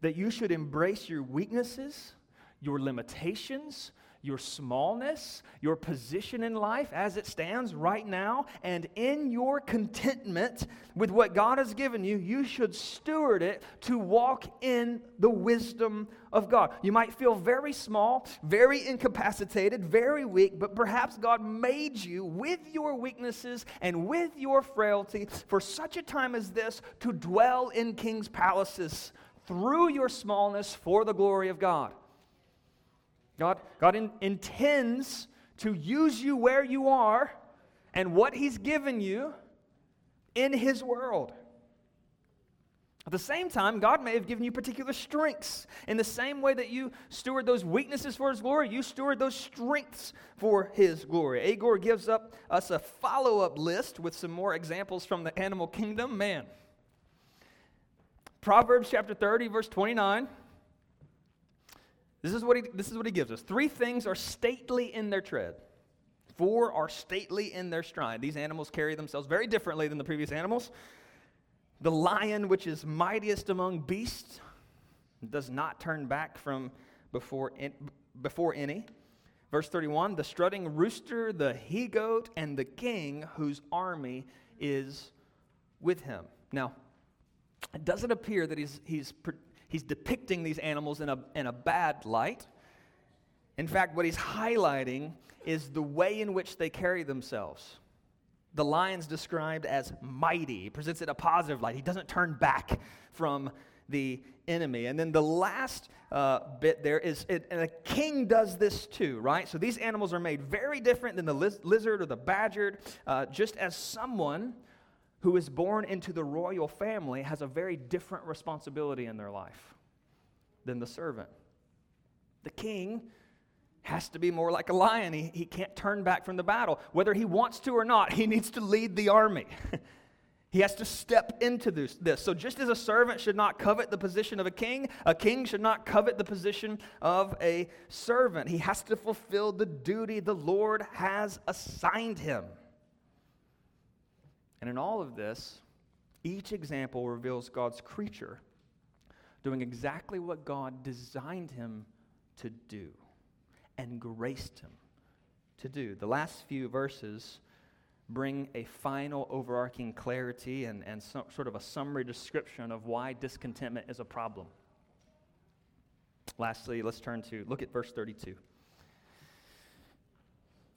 That 0.00 0.16
you 0.16 0.30
should 0.30 0.52
embrace 0.52 1.08
your 1.08 1.22
weaknesses, 1.22 2.14
your 2.60 2.80
limitations, 2.80 3.92
your 4.24 4.38
smallness, 4.38 5.42
your 5.60 5.76
position 5.76 6.42
in 6.42 6.54
life 6.54 6.88
as 6.92 7.18
it 7.18 7.26
stands 7.26 7.74
right 7.74 8.06
now, 8.06 8.46
and 8.62 8.88
in 8.96 9.30
your 9.30 9.60
contentment 9.60 10.66
with 10.94 11.10
what 11.10 11.34
God 11.34 11.58
has 11.58 11.74
given 11.74 12.02
you, 12.04 12.16
you 12.16 12.42
should 12.42 12.74
steward 12.74 13.42
it 13.42 13.62
to 13.82 13.98
walk 13.98 14.44
in 14.62 15.02
the 15.18 15.28
wisdom 15.28 16.08
of 16.32 16.48
God. 16.48 16.72
You 16.82 16.90
might 16.90 17.12
feel 17.12 17.34
very 17.34 17.74
small, 17.74 18.26
very 18.42 18.86
incapacitated, 18.86 19.84
very 19.84 20.24
weak, 20.24 20.58
but 20.58 20.74
perhaps 20.74 21.18
God 21.18 21.44
made 21.44 21.96
you 21.98 22.24
with 22.24 22.60
your 22.72 22.94
weaknesses 22.94 23.66
and 23.82 24.06
with 24.06 24.30
your 24.36 24.62
frailty 24.62 25.28
for 25.48 25.60
such 25.60 25.98
a 25.98 26.02
time 26.02 26.34
as 26.34 26.50
this 26.50 26.80
to 27.00 27.12
dwell 27.12 27.68
in 27.68 27.94
king's 27.94 28.28
palaces 28.28 29.12
through 29.46 29.90
your 29.90 30.08
smallness 30.08 30.74
for 30.74 31.04
the 31.04 31.12
glory 31.12 31.50
of 31.50 31.58
God. 31.58 31.92
God, 33.38 33.58
God 33.80 33.96
in, 33.96 34.10
intends 34.20 35.28
to 35.58 35.74
use 35.74 36.22
you 36.22 36.36
where 36.36 36.64
you 36.64 36.88
are 36.88 37.32
and 37.92 38.14
what 38.14 38.34
He's 38.34 38.58
given 38.58 39.00
you 39.00 39.32
in 40.34 40.52
His 40.52 40.82
world. 40.82 41.32
At 43.06 43.12
the 43.12 43.18
same 43.18 43.50
time, 43.50 43.80
God 43.80 44.02
may 44.02 44.14
have 44.14 44.26
given 44.26 44.44
you 44.44 44.50
particular 44.50 44.94
strengths. 44.94 45.66
In 45.86 45.98
the 45.98 46.04
same 46.04 46.40
way 46.40 46.54
that 46.54 46.70
you 46.70 46.90
steward 47.10 47.44
those 47.44 47.62
weaknesses 47.62 48.16
for 48.16 48.30
His 48.30 48.40
glory, 48.40 48.70
you 48.70 48.82
steward 48.82 49.18
those 49.18 49.34
strengths 49.34 50.14
for 50.38 50.70
His 50.72 51.04
glory. 51.04 51.42
Agur 51.42 51.76
gives 51.76 52.08
up 52.08 52.34
us 52.50 52.70
a 52.70 52.78
follow 52.78 53.40
up 53.40 53.58
list 53.58 54.00
with 54.00 54.14
some 54.14 54.30
more 54.30 54.54
examples 54.54 55.04
from 55.04 55.22
the 55.22 55.38
animal 55.38 55.66
kingdom. 55.66 56.16
Man. 56.16 56.46
Proverbs 58.40 58.88
chapter 58.90 59.12
30, 59.12 59.48
verse 59.48 59.68
29. 59.68 60.26
This 62.24 62.32
is, 62.32 62.42
what 62.42 62.56
he, 62.56 62.62
this 62.72 62.90
is 62.90 62.96
what 62.96 63.04
he 63.04 63.12
gives 63.12 63.30
us. 63.30 63.42
Three 63.42 63.68
things 63.68 64.06
are 64.06 64.14
stately 64.14 64.94
in 64.94 65.10
their 65.10 65.20
tread. 65.20 65.56
Four 66.38 66.72
are 66.72 66.88
stately 66.88 67.52
in 67.52 67.68
their 67.68 67.82
stride. 67.82 68.22
These 68.22 68.38
animals 68.38 68.70
carry 68.70 68.94
themselves 68.94 69.26
very 69.26 69.46
differently 69.46 69.88
than 69.88 69.98
the 69.98 70.04
previous 70.04 70.32
animals. 70.32 70.70
The 71.82 71.90
lion, 71.90 72.48
which 72.48 72.66
is 72.66 72.86
mightiest 72.86 73.50
among 73.50 73.80
beasts, 73.80 74.40
does 75.28 75.50
not 75.50 75.80
turn 75.80 76.06
back 76.06 76.38
from 76.38 76.72
before, 77.12 77.52
in, 77.58 77.74
before 78.22 78.54
any. 78.54 78.86
Verse 79.50 79.68
31 79.68 80.16
the 80.16 80.24
strutting 80.24 80.74
rooster, 80.74 81.30
the 81.30 81.52
he 81.52 81.88
goat, 81.88 82.30
and 82.38 82.58
the 82.58 82.64
king 82.64 83.26
whose 83.34 83.60
army 83.70 84.24
is 84.58 85.12
with 85.78 86.00
him. 86.00 86.24
Now, 86.52 86.72
it 87.74 87.84
doesn't 87.84 88.10
appear 88.10 88.46
that 88.46 88.56
he's, 88.56 88.80
he's 88.84 89.12
he's 89.74 89.82
depicting 89.82 90.44
these 90.44 90.58
animals 90.58 91.00
in 91.00 91.08
a, 91.08 91.18
in 91.34 91.48
a 91.48 91.52
bad 91.52 92.04
light. 92.04 92.46
In 93.58 93.66
fact, 93.66 93.96
what 93.96 94.04
he's 94.04 94.16
highlighting 94.16 95.14
is 95.44 95.68
the 95.70 95.82
way 95.82 96.20
in 96.20 96.32
which 96.32 96.58
they 96.58 96.70
carry 96.70 97.02
themselves. 97.02 97.78
The 98.54 98.64
lion's 98.64 99.08
described 99.08 99.66
as 99.66 99.92
mighty. 100.00 100.60
He 100.60 100.70
presents 100.70 101.02
it 101.02 101.08
a 101.08 101.14
positive 101.14 101.60
light. 101.60 101.74
He 101.74 101.82
doesn't 101.82 102.06
turn 102.06 102.36
back 102.40 102.78
from 103.14 103.50
the 103.88 104.22
enemy. 104.46 104.86
And 104.86 104.96
then 104.96 105.10
the 105.10 105.20
last 105.20 105.88
uh, 106.12 106.38
bit 106.60 106.84
there 106.84 107.00
is, 107.00 107.26
it, 107.28 107.48
and 107.50 107.60
a 107.60 107.66
king 107.66 108.28
does 108.28 108.56
this 108.56 108.86
too, 108.86 109.18
right? 109.18 109.48
So 109.48 109.58
these 109.58 109.78
animals 109.78 110.12
are 110.12 110.20
made 110.20 110.40
very 110.42 110.78
different 110.78 111.16
than 111.16 111.24
the 111.24 111.34
liz- 111.34 111.58
lizard 111.64 112.00
or 112.00 112.06
the 112.06 112.16
badger, 112.16 112.78
uh, 113.08 113.26
just 113.26 113.56
as 113.56 113.74
someone 113.74 114.54
who 115.24 115.38
is 115.38 115.48
born 115.48 115.86
into 115.86 116.12
the 116.12 116.22
royal 116.22 116.68
family 116.68 117.22
has 117.22 117.40
a 117.40 117.46
very 117.46 117.76
different 117.76 118.26
responsibility 118.26 119.06
in 119.06 119.16
their 119.16 119.30
life 119.30 119.74
than 120.66 120.78
the 120.78 120.86
servant. 120.86 121.30
The 122.42 122.50
king 122.50 123.04
has 123.84 124.10
to 124.10 124.18
be 124.18 124.30
more 124.30 124.52
like 124.52 124.68
a 124.68 124.74
lion. 124.74 125.14
He, 125.14 125.30
he 125.32 125.46
can't 125.46 125.74
turn 125.74 126.02
back 126.02 126.26
from 126.26 126.36
the 126.36 126.42
battle. 126.42 126.78
Whether 126.92 127.14
he 127.14 127.24
wants 127.24 127.58
to 127.60 127.70
or 127.72 127.86
not, 127.86 128.12
he 128.12 128.26
needs 128.26 128.50
to 128.50 128.60
lead 128.60 128.96
the 128.96 129.08
army. 129.08 129.46
he 130.50 130.60
has 130.60 130.74
to 130.74 130.84
step 130.84 131.38
into 131.40 131.70
this, 131.70 131.94
this. 131.94 132.20
So, 132.20 132.34
just 132.34 132.60
as 132.60 132.68
a 132.68 132.76
servant 132.76 133.18
should 133.18 133.34
not 133.34 133.58
covet 133.58 133.90
the 133.90 133.96
position 133.96 134.38
of 134.40 134.46
a 134.46 134.50
king, 134.50 134.90
a 135.06 135.14
king 135.14 135.46
should 135.46 135.62
not 135.62 135.86
covet 135.86 136.18
the 136.18 136.24
position 136.24 136.78
of 137.00 137.34
a 137.40 137.66
servant. 137.88 138.50
He 138.50 138.58
has 138.58 138.82
to 138.82 138.96
fulfill 138.96 139.52
the 139.52 139.64
duty 139.64 140.20
the 140.20 140.34
Lord 140.34 140.84
has 140.92 141.40
assigned 141.48 142.18
him. 142.18 142.44
And 144.64 144.70
in 144.70 144.78
all 144.78 145.02
of 145.02 145.14
this, 145.14 145.60
each 146.22 146.54
example 146.54 147.06
reveals 147.06 147.50
God's 147.50 147.82
creature 147.82 148.40
doing 149.42 149.60
exactly 149.60 150.18
what 150.18 150.46
God 150.46 150.82
designed 150.82 151.50
him 151.50 151.84
to 152.38 152.48
do 152.48 152.88
and 153.76 154.00
graced 154.00 154.60
him 154.60 154.70
to 155.58 155.68
do. 155.68 155.94
The 155.94 156.06
last 156.06 156.48
few 156.48 156.70
verses 156.70 157.40
bring 158.08 158.48
a 158.54 158.64
final 158.64 159.28
overarching 159.28 159.92
clarity 159.92 160.64
and, 160.64 160.82
and 160.86 161.02
some, 161.02 161.24
sort 161.36 161.46
of 161.46 161.56
a 161.56 161.60
summary 161.60 162.04
description 162.04 162.72
of 162.72 162.86
why 162.86 163.12
discontentment 163.12 163.90
is 163.90 164.00
a 164.00 164.04
problem. 164.06 164.46
Lastly, 166.38 166.80
let's 166.80 167.00
turn 167.00 167.20
to 167.24 167.44
look 167.48 167.60
at 167.60 167.70
verse 167.70 167.92
32. 167.92 168.34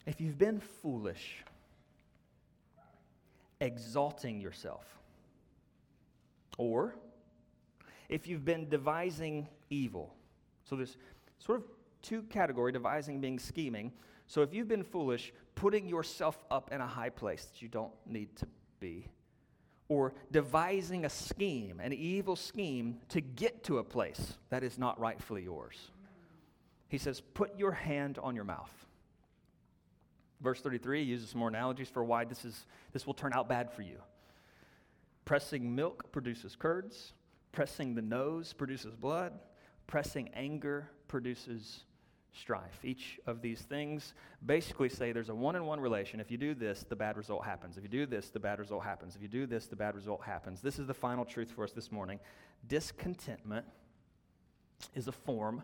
If 0.05 0.19
you've 0.19 0.37
been 0.37 0.59
foolish, 0.59 1.37
exalting 3.61 4.39
yourself. 4.41 4.85
Or 6.57 6.95
if 8.09 8.27
you've 8.27 8.45
been 8.45 8.69
devising 8.69 9.47
evil. 9.69 10.13
So 10.63 10.75
there's 10.75 10.97
sort 11.39 11.59
of 11.59 11.65
two 12.01 12.23
category 12.23 12.71
devising 12.71 13.19
being 13.19 13.39
scheming. 13.39 13.91
So 14.27 14.41
if 14.41 14.53
you've 14.53 14.67
been 14.67 14.83
foolish, 14.83 15.33
putting 15.55 15.87
yourself 15.87 16.37
up 16.51 16.71
in 16.71 16.81
a 16.81 16.87
high 16.87 17.09
place 17.09 17.45
that 17.45 17.61
you 17.61 17.67
don't 17.67 17.93
need 18.05 18.35
to 18.37 18.47
be, 18.79 19.07
or 19.89 20.13
devising 20.31 21.05
a 21.05 21.09
scheme, 21.09 21.79
an 21.79 21.93
evil 21.93 22.35
scheme 22.35 22.97
to 23.09 23.21
get 23.21 23.63
to 23.63 23.77
a 23.77 23.83
place 23.83 24.37
that 24.49 24.63
is 24.63 24.77
not 24.77 24.99
rightfully 24.99 25.43
yours. 25.43 25.91
He 26.89 26.97
says, 26.97 27.21
put 27.21 27.57
your 27.57 27.71
hand 27.71 28.19
on 28.21 28.35
your 28.35 28.43
mouth. 28.43 28.86
Verse 30.41 30.61
33 30.61 31.03
uses 31.03 31.29
some 31.31 31.39
more 31.39 31.49
analogies 31.49 31.89
for 31.89 32.03
why 32.03 32.23
this, 32.23 32.45
is, 32.45 32.65
this 32.93 33.07
will 33.07 33.13
turn 33.13 33.33
out 33.33 33.49
bad 33.49 33.71
for 33.71 33.81
you. 33.81 33.97
Pressing 35.25 35.75
milk 35.75 36.11
produces 36.11 36.55
curds, 36.55 37.13
pressing 37.51 37.95
the 37.95 38.01
nose 38.01 38.53
produces 38.53 38.95
blood, 38.95 39.33
pressing 39.87 40.29
anger 40.33 40.89
produces 41.07 41.83
strife. 42.33 42.79
Each 42.83 43.19
of 43.25 43.41
these 43.41 43.61
things 43.61 44.13
basically 44.45 44.89
say 44.89 45.11
there's 45.11 45.29
a 45.29 45.35
one 45.35 45.55
on 45.55 45.65
one 45.65 45.79
relation. 45.79 46.19
If 46.19 46.29
you 46.29 46.37
do 46.37 46.53
this, 46.53 46.85
the 46.87 46.95
bad 46.95 47.17
result 47.17 47.43
happens. 47.43 47.77
If 47.77 47.83
you 47.83 47.89
do 47.89 48.05
this, 48.05 48.29
the 48.29 48.39
bad 48.39 48.59
result 48.59 48.83
happens. 48.83 49.15
If 49.15 49.21
you 49.21 49.27
do 49.27 49.45
this, 49.45 49.67
the 49.67 49.75
bad 49.75 49.95
result 49.95 50.23
happens. 50.23 50.61
This 50.61 50.79
is 50.79 50.87
the 50.87 50.93
final 50.93 51.25
truth 51.25 51.51
for 51.51 51.63
us 51.63 51.71
this 51.71 51.91
morning. 51.91 52.19
Discontentment 52.67 53.65
is 54.93 55.07
a 55.07 55.11
form 55.11 55.63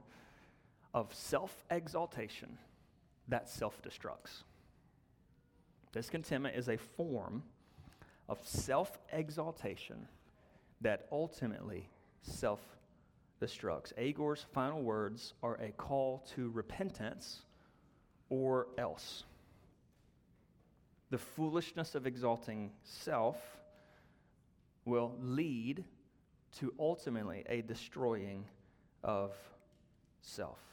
of 0.94 1.14
self 1.14 1.64
exaltation 1.70 2.58
that 3.28 3.50
self 3.50 3.82
destructs. 3.82 4.44
Discontentment 5.94 6.56
is 6.56 6.70
a 6.70 6.78
form 6.78 7.44
of 8.28 8.40
self 8.44 9.00
exaltation 9.12 10.08
that 10.82 11.08
ultimately 11.12 11.88
self 12.24 12.60
destructs. 13.40 13.94
Agur's 13.98 14.46
final 14.54 14.82
words 14.82 15.34
are 15.44 15.56
a 15.56 15.72
call 15.72 16.26
to 16.36 16.50
repentance 16.50 17.42
or 18.30 18.68
else. 18.78 19.24
The 21.12 21.18
foolishness 21.20 21.94
of 21.94 22.08
exalting 22.08 22.72
self 22.84 23.38
will 24.86 25.16
lead 25.22 25.84
to 26.58 26.74
ultimately 26.80 27.44
a 27.48 27.62
destroying 27.62 28.46
of 29.04 29.32
self. 30.22 30.73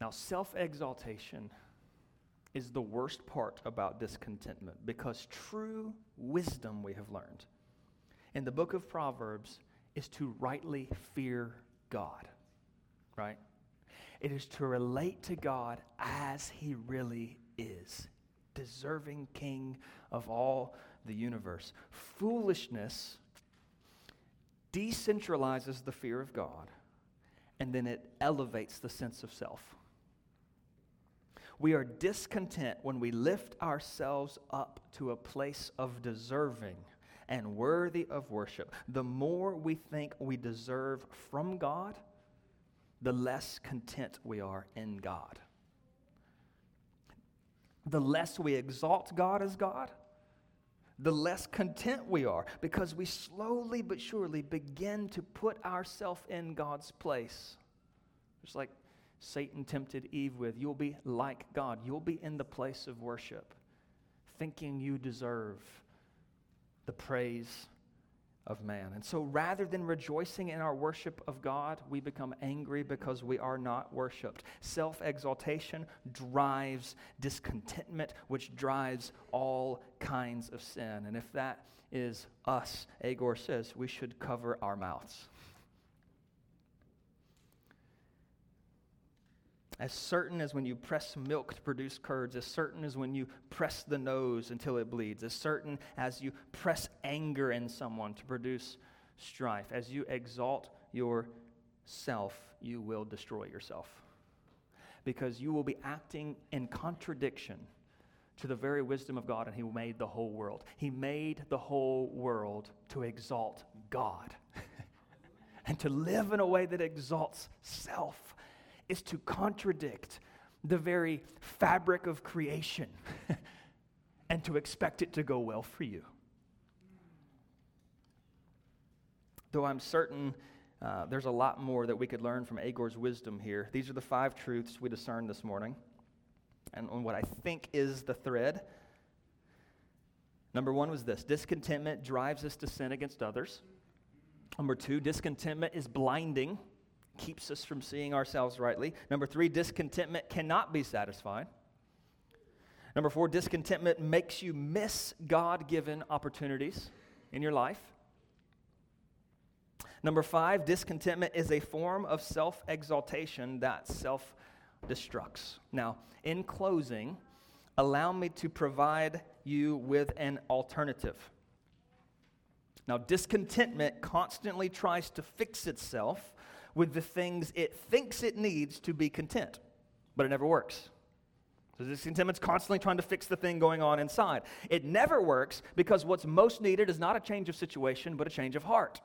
Now, 0.00 0.10
self 0.10 0.54
exaltation 0.56 1.50
is 2.54 2.70
the 2.70 2.80
worst 2.80 3.26
part 3.26 3.60
about 3.64 4.00
discontentment 4.00 4.78
because 4.86 5.26
true 5.30 5.92
wisdom, 6.16 6.82
we 6.82 6.94
have 6.94 7.10
learned 7.10 7.44
in 8.34 8.44
the 8.44 8.52
book 8.52 8.74
of 8.74 8.88
Proverbs, 8.88 9.58
is 9.94 10.08
to 10.08 10.34
rightly 10.38 10.88
fear 11.14 11.56
God, 11.90 12.28
right? 13.16 13.36
It 14.20 14.32
is 14.32 14.46
to 14.46 14.66
relate 14.66 15.22
to 15.24 15.36
God 15.36 15.80
as 15.98 16.48
he 16.48 16.76
really 16.86 17.36
is, 17.56 18.08
deserving 18.54 19.28
king 19.34 19.76
of 20.12 20.28
all 20.28 20.76
the 21.06 21.14
universe. 21.14 21.72
Foolishness 21.90 23.18
decentralizes 24.72 25.84
the 25.84 25.92
fear 25.92 26.20
of 26.20 26.32
God, 26.32 26.70
and 27.58 27.72
then 27.72 27.86
it 27.86 28.08
elevates 28.20 28.78
the 28.78 28.88
sense 28.88 29.22
of 29.22 29.32
self. 29.32 29.77
We 31.58 31.72
are 31.74 31.84
discontent 31.84 32.78
when 32.82 33.00
we 33.00 33.10
lift 33.10 33.56
ourselves 33.60 34.38
up 34.50 34.80
to 34.94 35.10
a 35.10 35.16
place 35.16 35.72
of 35.78 36.02
deserving 36.02 36.76
and 37.28 37.56
worthy 37.56 38.06
of 38.10 38.30
worship. 38.30 38.72
The 38.88 39.02
more 39.02 39.54
we 39.54 39.74
think 39.74 40.14
we 40.18 40.36
deserve 40.36 41.04
from 41.30 41.58
God, 41.58 41.98
the 43.02 43.12
less 43.12 43.58
content 43.58 44.18
we 44.24 44.40
are 44.40 44.66
in 44.76 44.98
God. 44.98 45.38
The 47.86 48.00
less 48.00 48.38
we 48.38 48.54
exalt 48.54 49.14
God 49.16 49.42
as 49.42 49.56
God, 49.56 49.90
the 50.98 51.12
less 51.12 51.46
content 51.46 52.06
we 52.08 52.24
are 52.24 52.44
because 52.60 52.94
we 52.94 53.04
slowly 53.04 53.82
but 53.82 54.00
surely 54.00 54.42
begin 54.42 55.08
to 55.10 55.22
put 55.22 55.64
ourselves 55.64 56.22
in 56.28 56.54
God's 56.54 56.90
place. 56.90 57.56
Just 58.44 58.56
like 58.56 58.70
Satan 59.20 59.64
tempted 59.64 60.08
Eve 60.12 60.36
with, 60.36 60.54
you'll 60.58 60.74
be 60.74 60.96
like 61.04 61.44
God. 61.52 61.80
You'll 61.84 62.00
be 62.00 62.18
in 62.22 62.36
the 62.36 62.44
place 62.44 62.86
of 62.86 63.02
worship, 63.02 63.54
thinking 64.38 64.78
you 64.78 64.98
deserve 64.98 65.58
the 66.86 66.92
praise 66.92 67.68
of 68.48 68.64
man. 68.64 68.92
And 68.94 69.04
so 69.04 69.20
rather 69.20 69.66
than 69.66 69.84
rejoicing 69.84 70.48
in 70.48 70.60
our 70.60 70.74
worship 70.74 71.20
of 71.28 71.42
God, 71.42 71.80
we 71.90 72.00
become 72.00 72.34
angry 72.40 72.82
because 72.82 73.22
we 73.22 73.38
are 73.38 73.58
not 73.58 73.92
worshiped. 73.92 74.42
Self 74.60 75.02
exaltation 75.02 75.86
drives 76.12 76.96
discontentment, 77.20 78.14
which 78.28 78.56
drives 78.56 79.12
all 79.32 79.82
kinds 80.00 80.48
of 80.48 80.62
sin. 80.62 81.04
And 81.06 81.16
if 81.16 81.30
that 81.34 81.64
is 81.92 82.26
us, 82.46 82.86
Agur 83.04 83.36
says, 83.36 83.74
we 83.76 83.86
should 83.86 84.18
cover 84.18 84.58
our 84.62 84.76
mouths. 84.76 85.28
As 89.80 89.92
certain 89.92 90.40
as 90.40 90.54
when 90.54 90.66
you 90.66 90.74
press 90.74 91.16
milk 91.16 91.54
to 91.54 91.60
produce 91.60 91.98
curds, 91.98 92.34
as 92.34 92.44
certain 92.44 92.84
as 92.84 92.96
when 92.96 93.14
you 93.14 93.28
press 93.48 93.84
the 93.84 93.98
nose 93.98 94.50
until 94.50 94.76
it 94.76 94.90
bleeds, 94.90 95.22
as 95.22 95.32
certain 95.32 95.78
as 95.96 96.20
you 96.20 96.32
press 96.50 96.88
anger 97.04 97.52
in 97.52 97.68
someone 97.68 98.14
to 98.14 98.24
produce 98.24 98.76
strife, 99.16 99.66
as 99.70 99.88
you 99.88 100.04
exalt 100.08 100.68
yourself, 100.92 102.34
you 102.60 102.80
will 102.80 103.04
destroy 103.04 103.44
yourself. 103.44 103.88
Because 105.04 105.40
you 105.40 105.52
will 105.52 105.62
be 105.62 105.76
acting 105.84 106.34
in 106.50 106.66
contradiction 106.66 107.58
to 108.38 108.48
the 108.48 108.56
very 108.56 108.82
wisdom 108.82 109.16
of 109.16 109.26
God, 109.26 109.46
and 109.46 109.54
He 109.54 109.62
made 109.62 109.98
the 109.98 110.06
whole 110.06 110.30
world. 110.30 110.64
He 110.76 110.90
made 110.90 111.42
the 111.48 111.58
whole 111.58 112.10
world 112.12 112.70
to 112.90 113.02
exalt 113.02 113.62
God 113.90 114.34
and 115.66 115.78
to 115.80 115.88
live 115.88 116.32
in 116.32 116.40
a 116.40 116.46
way 116.46 116.66
that 116.66 116.80
exalts 116.80 117.48
self 117.62 118.34
is 118.88 119.02
to 119.02 119.18
contradict 119.18 120.20
the 120.64 120.78
very 120.78 121.22
fabric 121.40 122.06
of 122.06 122.22
creation 122.22 122.88
and 124.30 124.42
to 124.44 124.56
expect 124.56 125.02
it 125.02 125.12
to 125.14 125.22
go 125.22 125.38
well 125.38 125.62
for 125.62 125.84
you. 125.84 126.02
Though 129.52 129.64
I'm 129.64 129.80
certain 129.80 130.34
uh, 130.80 131.06
there's 131.06 131.24
a 131.24 131.30
lot 131.30 131.60
more 131.60 131.86
that 131.86 131.96
we 131.96 132.06
could 132.06 132.22
learn 132.22 132.44
from 132.44 132.58
Agur's 132.58 132.96
wisdom 132.96 133.40
here, 133.40 133.68
these 133.72 133.90
are 133.90 133.94
the 133.94 134.00
five 134.00 134.34
truths 134.36 134.80
we 134.80 134.88
discerned 134.88 135.28
this 135.28 135.42
morning. 135.42 135.74
And 136.74 136.88
on 136.90 137.02
what 137.02 137.14
I 137.14 137.22
think 137.42 137.68
is 137.72 138.02
the 138.02 138.14
thread. 138.14 138.60
Number 140.54 140.72
one 140.72 140.90
was 140.90 141.02
this 141.02 141.24
discontentment 141.24 142.04
drives 142.04 142.44
us 142.44 142.56
to 142.56 142.66
sin 142.66 142.92
against 142.92 143.22
others. 143.22 143.62
Number 144.56 144.74
two, 144.74 145.00
discontentment 145.00 145.74
is 145.74 145.88
blinding 145.88 146.58
keeps 147.18 147.50
us 147.50 147.64
from 147.64 147.82
seeing 147.82 148.14
ourselves 148.14 148.58
rightly. 148.58 148.94
Number 149.10 149.26
three, 149.26 149.48
discontentment 149.48 150.28
cannot 150.28 150.72
be 150.72 150.82
satisfied. 150.82 151.48
Number 152.96 153.10
four, 153.10 153.28
discontentment 153.28 154.00
makes 154.00 154.42
you 154.42 154.52
miss 154.54 155.14
God 155.26 155.68
given 155.68 156.02
opportunities 156.10 156.90
in 157.32 157.42
your 157.42 157.52
life. 157.52 157.80
Number 160.02 160.22
five, 160.22 160.64
discontentment 160.64 161.32
is 161.34 161.50
a 161.50 161.60
form 161.60 162.04
of 162.06 162.22
self 162.22 162.62
exaltation 162.68 163.60
that 163.60 163.86
self 163.86 164.34
destructs. 164.86 165.58
Now, 165.72 165.96
in 166.24 166.44
closing, 166.44 167.16
allow 167.76 168.12
me 168.12 168.28
to 168.30 168.48
provide 168.48 169.22
you 169.44 169.76
with 169.76 170.12
an 170.16 170.40
alternative. 170.48 171.16
Now, 172.86 172.96
discontentment 172.96 174.00
constantly 174.00 174.68
tries 174.68 175.10
to 175.10 175.22
fix 175.22 175.66
itself 175.66 176.32
with 176.74 176.92
the 176.92 177.00
things 177.00 177.52
it 177.54 177.74
thinks 177.74 178.22
it 178.22 178.36
needs 178.36 178.80
to 178.80 178.94
be 178.94 179.08
content, 179.08 179.58
but 180.16 180.26
it 180.26 180.28
never 180.28 180.46
works. 180.46 180.88
So 181.78 181.84
discontentment's 181.84 182.40
constantly 182.40 182.80
trying 182.80 182.96
to 182.96 183.02
fix 183.02 183.26
the 183.26 183.36
thing 183.36 183.60
going 183.60 183.82
on 183.82 184.00
inside. 184.00 184.42
It 184.68 184.84
never 184.84 185.22
works 185.22 185.62
because 185.76 186.04
what's 186.04 186.26
most 186.26 186.60
needed 186.60 186.90
is 186.90 186.98
not 186.98 187.14
a 187.14 187.20
change 187.20 187.48
of 187.48 187.54
situation, 187.54 188.16
but 188.16 188.26
a 188.26 188.30
change 188.30 188.56
of 188.56 188.64
heart. 188.64 189.00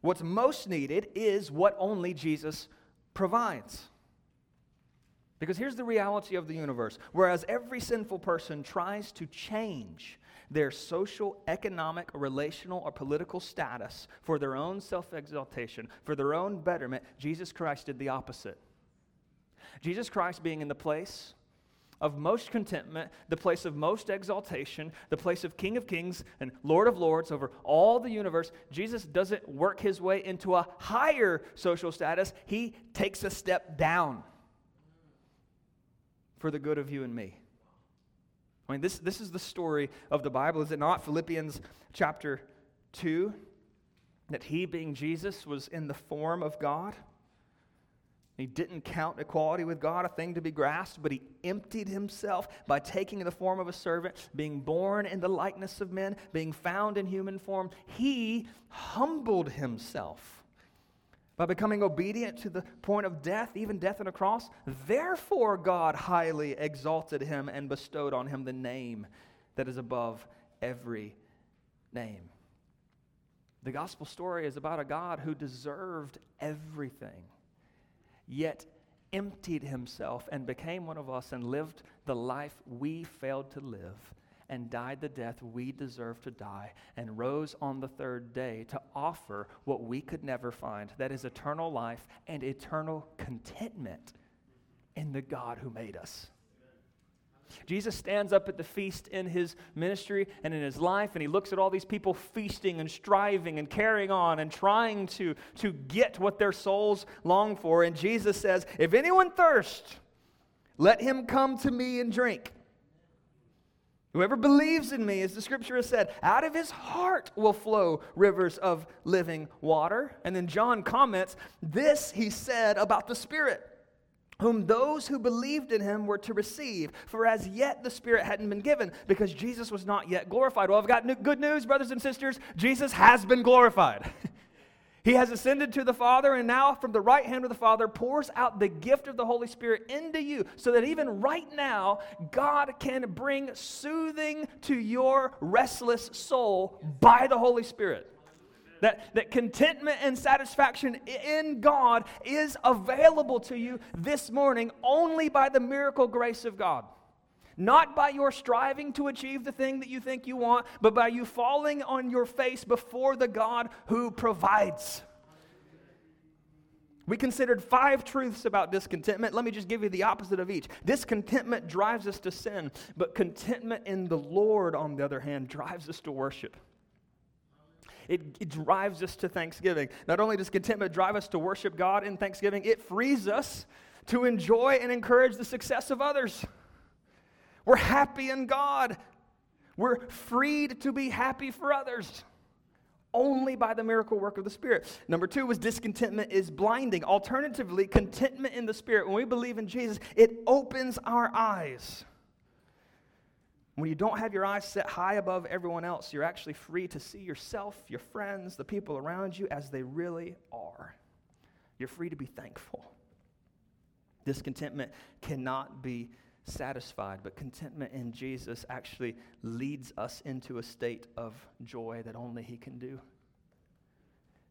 What's 0.00 0.22
most 0.22 0.68
needed 0.68 1.08
is 1.16 1.50
what 1.50 1.74
only 1.78 2.14
Jesus 2.14 2.68
provides. 3.12 3.82
Because 5.40 5.56
here's 5.56 5.74
the 5.74 5.84
reality 5.84 6.36
of 6.36 6.46
the 6.46 6.54
universe. 6.54 6.98
Whereas 7.12 7.44
every 7.48 7.80
sinful 7.80 8.20
person 8.20 8.62
tries 8.62 9.10
to 9.12 9.26
change 9.26 10.18
their 10.50 10.70
social, 10.70 11.36
economic, 11.46 12.08
relational, 12.14 12.80
or 12.84 12.92
political 12.92 13.40
status 13.40 14.08
for 14.22 14.38
their 14.38 14.56
own 14.56 14.80
self 14.80 15.12
exaltation, 15.12 15.88
for 16.04 16.14
their 16.14 16.34
own 16.34 16.60
betterment, 16.60 17.04
Jesus 17.18 17.52
Christ 17.52 17.86
did 17.86 17.98
the 17.98 18.08
opposite. 18.08 18.58
Jesus 19.80 20.08
Christ 20.08 20.42
being 20.42 20.60
in 20.60 20.68
the 20.68 20.74
place 20.74 21.34
of 22.00 22.16
most 22.16 22.50
contentment, 22.50 23.10
the 23.28 23.36
place 23.36 23.64
of 23.64 23.74
most 23.74 24.08
exaltation, 24.08 24.92
the 25.10 25.16
place 25.16 25.44
of 25.44 25.56
King 25.56 25.76
of 25.76 25.86
Kings 25.86 26.24
and 26.40 26.52
Lord 26.62 26.86
of 26.88 26.98
Lords 26.98 27.30
over 27.30 27.50
all 27.64 27.98
the 27.98 28.10
universe, 28.10 28.52
Jesus 28.70 29.04
doesn't 29.04 29.48
work 29.48 29.80
his 29.80 30.00
way 30.00 30.24
into 30.24 30.54
a 30.54 30.66
higher 30.78 31.42
social 31.54 31.90
status. 31.90 32.32
He 32.46 32.74
takes 32.94 33.24
a 33.24 33.30
step 33.30 33.76
down 33.76 34.22
for 36.38 36.50
the 36.50 36.58
good 36.58 36.78
of 36.78 36.90
you 36.90 37.02
and 37.02 37.14
me. 37.14 37.40
I 38.68 38.72
mean, 38.72 38.80
this, 38.82 38.98
this 38.98 39.20
is 39.20 39.30
the 39.30 39.38
story 39.38 39.88
of 40.10 40.22
the 40.22 40.30
Bible, 40.30 40.60
is 40.60 40.72
it 40.72 40.78
not? 40.78 41.02
Philippians 41.02 41.60
chapter 41.94 42.42
2, 42.92 43.32
that 44.28 44.44
he, 44.44 44.66
being 44.66 44.94
Jesus, 44.94 45.46
was 45.46 45.68
in 45.68 45.86
the 45.86 45.94
form 45.94 46.42
of 46.42 46.58
God. 46.58 46.94
He 48.36 48.44
didn't 48.46 48.82
count 48.82 49.18
equality 49.18 49.64
with 49.64 49.80
God 49.80 50.04
a 50.04 50.08
thing 50.08 50.34
to 50.34 50.42
be 50.42 50.50
grasped, 50.50 51.02
but 51.02 51.12
he 51.12 51.22
emptied 51.42 51.88
himself 51.88 52.46
by 52.66 52.78
taking 52.78 53.20
the 53.20 53.30
form 53.30 53.58
of 53.58 53.68
a 53.68 53.72
servant, 53.72 54.28
being 54.36 54.60
born 54.60 55.06
in 55.06 55.20
the 55.20 55.28
likeness 55.28 55.80
of 55.80 55.90
men, 55.90 56.14
being 56.32 56.52
found 56.52 56.98
in 56.98 57.06
human 57.06 57.38
form. 57.38 57.70
He 57.86 58.46
humbled 58.68 59.50
himself 59.50 60.37
by 61.38 61.46
becoming 61.46 61.82
obedient 61.84 62.36
to 62.36 62.50
the 62.50 62.62
point 62.82 63.06
of 63.06 63.22
death, 63.22 63.56
even 63.56 63.78
death 63.78 64.00
on 64.00 64.08
a 64.08 64.12
cross. 64.12 64.50
Therefore, 64.86 65.56
God 65.56 65.94
highly 65.94 66.52
exalted 66.52 67.22
him 67.22 67.48
and 67.48 67.68
bestowed 67.68 68.12
on 68.12 68.26
him 68.26 68.44
the 68.44 68.52
name 68.52 69.06
that 69.54 69.68
is 69.68 69.76
above 69.76 70.26
every 70.60 71.14
name. 71.92 72.28
The 73.62 73.70
gospel 73.72 74.04
story 74.04 74.46
is 74.46 74.56
about 74.56 74.80
a 74.80 74.84
God 74.84 75.20
who 75.20 75.34
deserved 75.34 76.18
everything, 76.40 77.22
yet 78.26 78.66
emptied 79.12 79.62
himself 79.62 80.28
and 80.32 80.44
became 80.44 80.86
one 80.86 80.98
of 80.98 81.08
us 81.08 81.32
and 81.32 81.44
lived 81.44 81.82
the 82.04 82.16
life 82.16 82.56
we 82.66 83.04
failed 83.04 83.50
to 83.52 83.60
live 83.60 83.96
and 84.48 84.70
died 84.70 85.00
the 85.00 85.08
death 85.08 85.42
we 85.42 85.72
deserve 85.72 86.20
to 86.22 86.30
die, 86.30 86.72
and 86.96 87.18
rose 87.18 87.54
on 87.60 87.80
the 87.80 87.88
third 87.88 88.32
day 88.32 88.64
to 88.68 88.80
offer 88.94 89.48
what 89.64 89.82
we 89.82 90.00
could 90.00 90.24
never 90.24 90.50
find 90.50 90.92
that 90.98 91.12
is 91.12 91.24
eternal 91.24 91.70
life 91.70 92.06
and 92.26 92.42
eternal 92.42 93.06
contentment 93.18 94.14
in 94.96 95.12
the 95.12 95.22
God 95.22 95.58
who 95.58 95.70
made 95.70 95.96
us. 95.96 96.28
Jesus 97.66 97.96
stands 97.96 98.32
up 98.32 98.48
at 98.48 98.56
the 98.56 98.64
feast 98.64 99.08
in 99.08 99.26
his 99.26 99.56
ministry 99.74 100.26
and 100.44 100.52
in 100.52 100.62
his 100.62 100.78
life, 100.78 101.10
and 101.14 101.22
he 101.22 101.28
looks 101.28 101.52
at 101.52 101.58
all 101.58 101.70
these 101.70 101.84
people 101.84 102.14
feasting 102.14 102.80
and 102.80 102.90
striving 102.90 103.58
and 103.58 103.68
carrying 103.70 104.10
on 104.10 104.38
and 104.38 104.50
trying 104.50 105.06
to, 105.06 105.34
to 105.56 105.72
get 105.72 106.18
what 106.18 106.38
their 106.38 106.52
souls 106.52 107.06
long 107.24 107.56
for. 107.56 107.84
And 107.84 107.96
Jesus 107.96 108.36
says, 108.36 108.66
If 108.78 108.94
anyone 108.94 109.30
thirst, 109.30 109.96
let 110.76 111.00
him 111.00 111.26
come 111.26 111.58
to 111.58 111.70
me 111.70 112.00
and 112.00 112.12
drink. 112.12 112.52
Whoever 114.18 114.34
believes 114.34 114.90
in 114.90 115.06
me, 115.06 115.22
as 115.22 115.32
the 115.32 115.40
scripture 115.40 115.76
has 115.76 115.88
said, 115.88 116.12
out 116.24 116.42
of 116.42 116.52
his 116.52 116.72
heart 116.72 117.30
will 117.36 117.52
flow 117.52 118.00
rivers 118.16 118.58
of 118.58 118.84
living 119.04 119.46
water. 119.60 120.16
And 120.24 120.34
then 120.34 120.48
John 120.48 120.82
comments, 120.82 121.36
This 121.62 122.10
he 122.10 122.28
said 122.28 122.78
about 122.78 123.06
the 123.06 123.14
Spirit, 123.14 123.64
whom 124.42 124.66
those 124.66 125.06
who 125.06 125.20
believed 125.20 125.70
in 125.70 125.80
him 125.80 126.04
were 126.04 126.18
to 126.18 126.34
receive. 126.34 126.90
For 127.06 127.26
as 127.26 127.46
yet 127.46 127.84
the 127.84 127.90
Spirit 127.90 128.24
hadn't 128.24 128.48
been 128.50 128.60
given 128.60 128.90
because 129.06 129.32
Jesus 129.32 129.70
was 129.70 129.86
not 129.86 130.08
yet 130.08 130.28
glorified. 130.28 130.68
Well, 130.68 130.80
I've 130.80 130.88
got 130.88 131.22
good 131.22 131.38
news, 131.38 131.64
brothers 131.64 131.92
and 131.92 132.02
sisters. 132.02 132.40
Jesus 132.56 132.90
has 132.90 133.24
been 133.24 133.42
glorified. 133.42 134.12
He 135.08 135.14
has 135.14 135.30
ascended 135.30 135.72
to 135.72 135.84
the 135.84 135.94
Father, 135.94 136.34
and 136.34 136.46
now 136.46 136.74
from 136.74 136.92
the 136.92 137.00
right 137.00 137.24
hand 137.24 137.42
of 137.42 137.48
the 137.48 137.54
Father 137.56 137.88
pours 137.88 138.28
out 138.36 138.60
the 138.60 138.68
gift 138.68 139.08
of 139.08 139.16
the 139.16 139.24
Holy 139.24 139.46
Spirit 139.46 139.90
into 139.90 140.22
you, 140.22 140.44
so 140.56 140.72
that 140.72 140.84
even 140.84 141.22
right 141.22 141.50
now, 141.56 142.00
God 142.30 142.74
can 142.78 143.06
bring 143.12 143.48
soothing 143.54 144.46
to 144.60 144.74
your 144.74 145.32
restless 145.40 146.10
soul 146.12 146.78
by 147.00 147.26
the 147.26 147.38
Holy 147.38 147.62
Spirit. 147.62 148.12
That, 148.82 149.14
that 149.14 149.30
contentment 149.30 149.96
and 150.02 150.18
satisfaction 150.18 151.00
in 151.06 151.62
God 151.62 152.04
is 152.22 152.58
available 152.62 153.40
to 153.40 153.56
you 153.56 153.80
this 153.96 154.30
morning 154.30 154.70
only 154.82 155.30
by 155.30 155.48
the 155.48 155.58
miracle 155.58 156.06
grace 156.06 156.44
of 156.44 156.58
God. 156.58 156.84
Not 157.60 157.96
by 157.96 158.10
your 158.10 158.30
striving 158.30 158.92
to 158.94 159.08
achieve 159.08 159.44
the 159.44 159.50
thing 159.50 159.80
that 159.80 159.88
you 159.88 159.98
think 159.98 160.28
you 160.28 160.36
want, 160.36 160.64
but 160.80 160.94
by 160.94 161.08
you 161.08 161.24
falling 161.24 161.82
on 161.82 162.08
your 162.08 162.24
face 162.24 162.62
before 162.62 163.16
the 163.16 163.26
God 163.26 163.68
who 163.88 164.12
provides. 164.12 165.02
We 167.08 167.16
considered 167.16 167.60
five 167.60 168.04
truths 168.04 168.44
about 168.44 168.70
discontentment. 168.70 169.34
Let 169.34 169.44
me 169.44 169.50
just 169.50 169.66
give 169.66 169.82
you 169.82 169.88
the 169.88 170.04
opposite 170.04 170.38
of 170.38 170.50
each. 170.50 170.68
Discontentment 170.84 171.66
drives 171.66 172.06
us 172.06 172.20
to 172.20 172.30
sin, 172.30 172.70
but 172.96 173.16
contentment 173.16 173.86
in 173.86 174.06
the 174.06 174.18
Lord, 174.18 174.76
on 174.76 174.94
the 174.94 175.04
other 175.04 175.18
hand, 175.18 175.48
drives 175.48 175.88
us 175.88 176.00
to 176.02 176.12
worship. 176.12 176.56
It, 178.06 178.36
it, 178.38 178.50
drives 178.50 179.02
us 179.02 179.16
to 179.16 179.28
thanksgiving. 179.28 179.88
Not 180.06 180.20
only 180.20 180.36
does 180.36 180.48
contentment 180.48 180.92
drive 180.92 181.16
us 181.16 181.28
to 181.28 181.38
worship 181.38 181.76
God 181.76 182.04
in 182.04 182.16
thanksgiving, 182.16 182.64
it 182.64 182.80
frees 182.80 183.26
us 183.26 183.66
to 184.06 184.24
enjoy 184.24 184.78
and 184.80 184.92
encourage 184.92 185.36
the 185.36 185.44
success 185.44 185.90
of 185.90 186.00
others. 186.00 186.44
We're 187.68 187.76
happy 187.76 188.30
in 188.30 188.46
God. 188.46 188.96
We're 189.76 190.00
freed 190.08 190.80
to 190.80 190.90
be 190.90 191.10
happy 191.10 191.50
for 191.50 191.70
others 191.70 192.24
only 193.12 193.56
by 193.56 193.74
the 193.74 193.84
miracle 193.84 194.18
work 194.18 194.38
of 194.38 194.44
the 194.44 194.50
Spirit. 194.50 194.86
Number 195.06 195.26
two 195.26 195.44
was 195.44 195.58
discontentment 195.58 196.32
is 196.32 196.50
blinding. 196.50 197.04
Alternatively, 197.04 197.86
contentment 197.86 198.54
in 198.54 198.64
the 198.64 198.72
Spirit. 198.72 199.06
When 199.06 199.16
we 199.16 199.26
believe 199.26 199.58
in 199.58 199.68
Jesus, 199.68 200.00
it 200.16 200.38
opens 200.46 200.98
our 201.04 201.30
eyes. 201.34 202.06
When 203.74 203.90
you 203.90 203.94
don't 203.94 204.18
have 204.18 204.32
your 204.32 204.46
eyes 204.46 204.64
set 204.64 204.88
high 204.88 205.16
above 205.16 205.44
everyone 205.44 205.84
else, 205.84 206.10
you're 206.10 206.22
actually 206.22 206.54
free 206.54 206.88
to 206.88 206.98
see 206.98 207.18
yourself, 207.18 207.76
your 207.88 208.00
friends, 208.00 208.56
the 208.56 208.64
people 208.64 208.96
around 208.96 209.38
you 209.38 209.46
as 209.50 209.68
they 209.68 209.82
really 209.82 210.36
are. 210.50 210.94
You're 211.78 211.88
free 211.88 212.08
to 212.08 212.16
be 212.16 212.24
thankful. 212.24 212.82
Discontentment 214.24 214.90
cannot 215.20 215.82
be 215.82 216.08
satisfied, 216.48 217.20
but 217.22 217.36
contentment 217.36 217.92
in 217.92 218.12
Jesus 218.12 218.64
actually 218.68 219.16
leads 219.42 219.92
us 219.96 220.22
into 220.24 220.58
a 220.58 220.62
state 220.62 221.06
of 221.16 221.34
joy 221.64 222.02
that 222.04 222.16
only 222.16 222.42
He 222.42 222.56
can 222.56 222.78
do. 222.78 223.00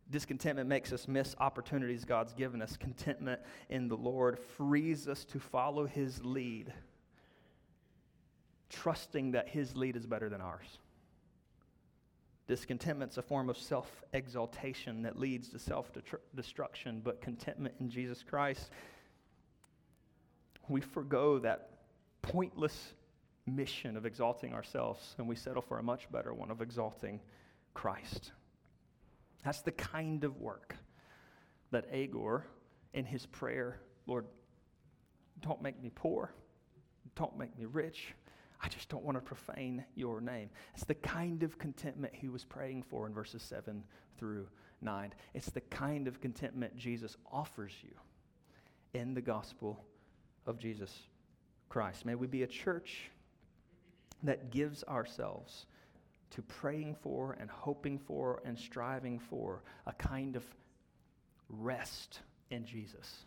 Discontentment 0.10 0.70
makes 0.70 0.94
us 0.94 1.08
miss 1.08 1.36
opportunities 1.40 2.06
God's 2.06 2.34
given 2.34 2.62
us. 2.62 2.78
Contentment 2.78 3.42
in 3.70 3.90
the 3.90 3.98
Lord 3.98 4.40
frees 4.40 5.08
us 5.08 5.26
to 5.26 5.40
follow 5.40 5.86
His 5.86 6.24
lead, 6.24 6.72
trusting 8.70 9.32
that 9.32 9.50
His 9.50 9.76
lead 9.76 9.96
is 9.96 10.06
better 10.06 10.30
than 10.30 10.40
ours. 10.40 10.80
Discontentment's 12.48 13.18
a 13.18 13.22
form 13.22 13.50
of 13.50 13.58
self 13.58 14.04
exaltation 14.14 15.02
that 15.02 15.20
leads 15.20 15.50
to 15.50 15.60
self 15.60 15.92
destruction, 16.34 17.02
but 17.04 17.22
contentment 17.22 17.76
in 17.82 17.90
Jesus 17.90 18.24
Christ, 18.24 18.70
we 20.70 20.80
forego 20.80 21.40
that 21.40 21.77
pointless 22.22 22.94
mission 23.46 23.96
of 23.96 24.06
exalting 24.06 24.54
ourselves 24.54 25.16
and 25.18 25.28
we 25.28 25.36
settle 25.36 25.62
for 25.62 25.80
a 25.80 25.84
much 25.84 26.12
better 26.12 26.34
one 26.34 26.52
of 26.52 26.62
exalting 26.62 27.20
Christ. 27.74 28.32
That's 29.44 29.62
the 29.62 29.72
kind 29.72 30.24
of 30.24 30.40
work 30.42 30.76
that 31.72 31.86
Agur, 31.92 32.46
in 32.94 33.06
his 33.06 33.26
prayer, 33.26 33.80
Lord, 34.06 34.26
don't 35.42 35.62
make 35.62 35.82
me 35.82 35.92
poor, 35.94 36.32
don't 37.16 37.38
make 37.38 37.58
me 37.58 37.66
rich. 37.66 38.14
I 38.62 38.70
just 38.70 38.90
don't 38.90 39.04
want 39.04 39.18
to 39.18 39.22
profane 39.22 39.86
your 39.96 40.20
name. 40.20 40.50
It's 40.74 40.84
the 40.84 40.96
kind 40.96 41.44
of 41.44 41.60
contentment 41.60 42.14
he 42.16 42.28
was 42.28 42.44
praying 42.44 42.84
for 42.84 43.06
in 43.06 43.14
verses 43.14 43.44
7 43.44 43.84
through 44.18 44.48
9. 44.82 45.14
It's 45.36 45.52
the 45.52 45.62
kind 45.62 46.08
of 46.08 46.20
contentment 46.20 46.76
Jesus 46.76 47.16
offers 47.32 47.74
you 47.84 47.94
in 49.00 49.14
the 49.14 49.22
gospel 49.22 49.86
of 50.48 50.58
Jesus 50.58 51.04
Christ. 51.70 52.06
May 52.06 52.16
we 52.16 52.28
be 52.28 52.44
a 52.44 52.48
church 52.48 53.10
that 54.24 54.52
gives 54.52 54.84
ourselves 54.86 55.66
to 56.32 56.42
praying 56.42 56.96
for 57.02 57.38
and 57.40 57.50
hoping 57.50 57.98
for 57.98 58.42
and 58.46 58.58
striving 58.58 59.20
for 59.20 59.64
a 59.86 59.94
kind 59.94 60.36
of 60.36 60.44
rest 61.50 62.22
in 62.50 62.66
Jesus 62.66 63.26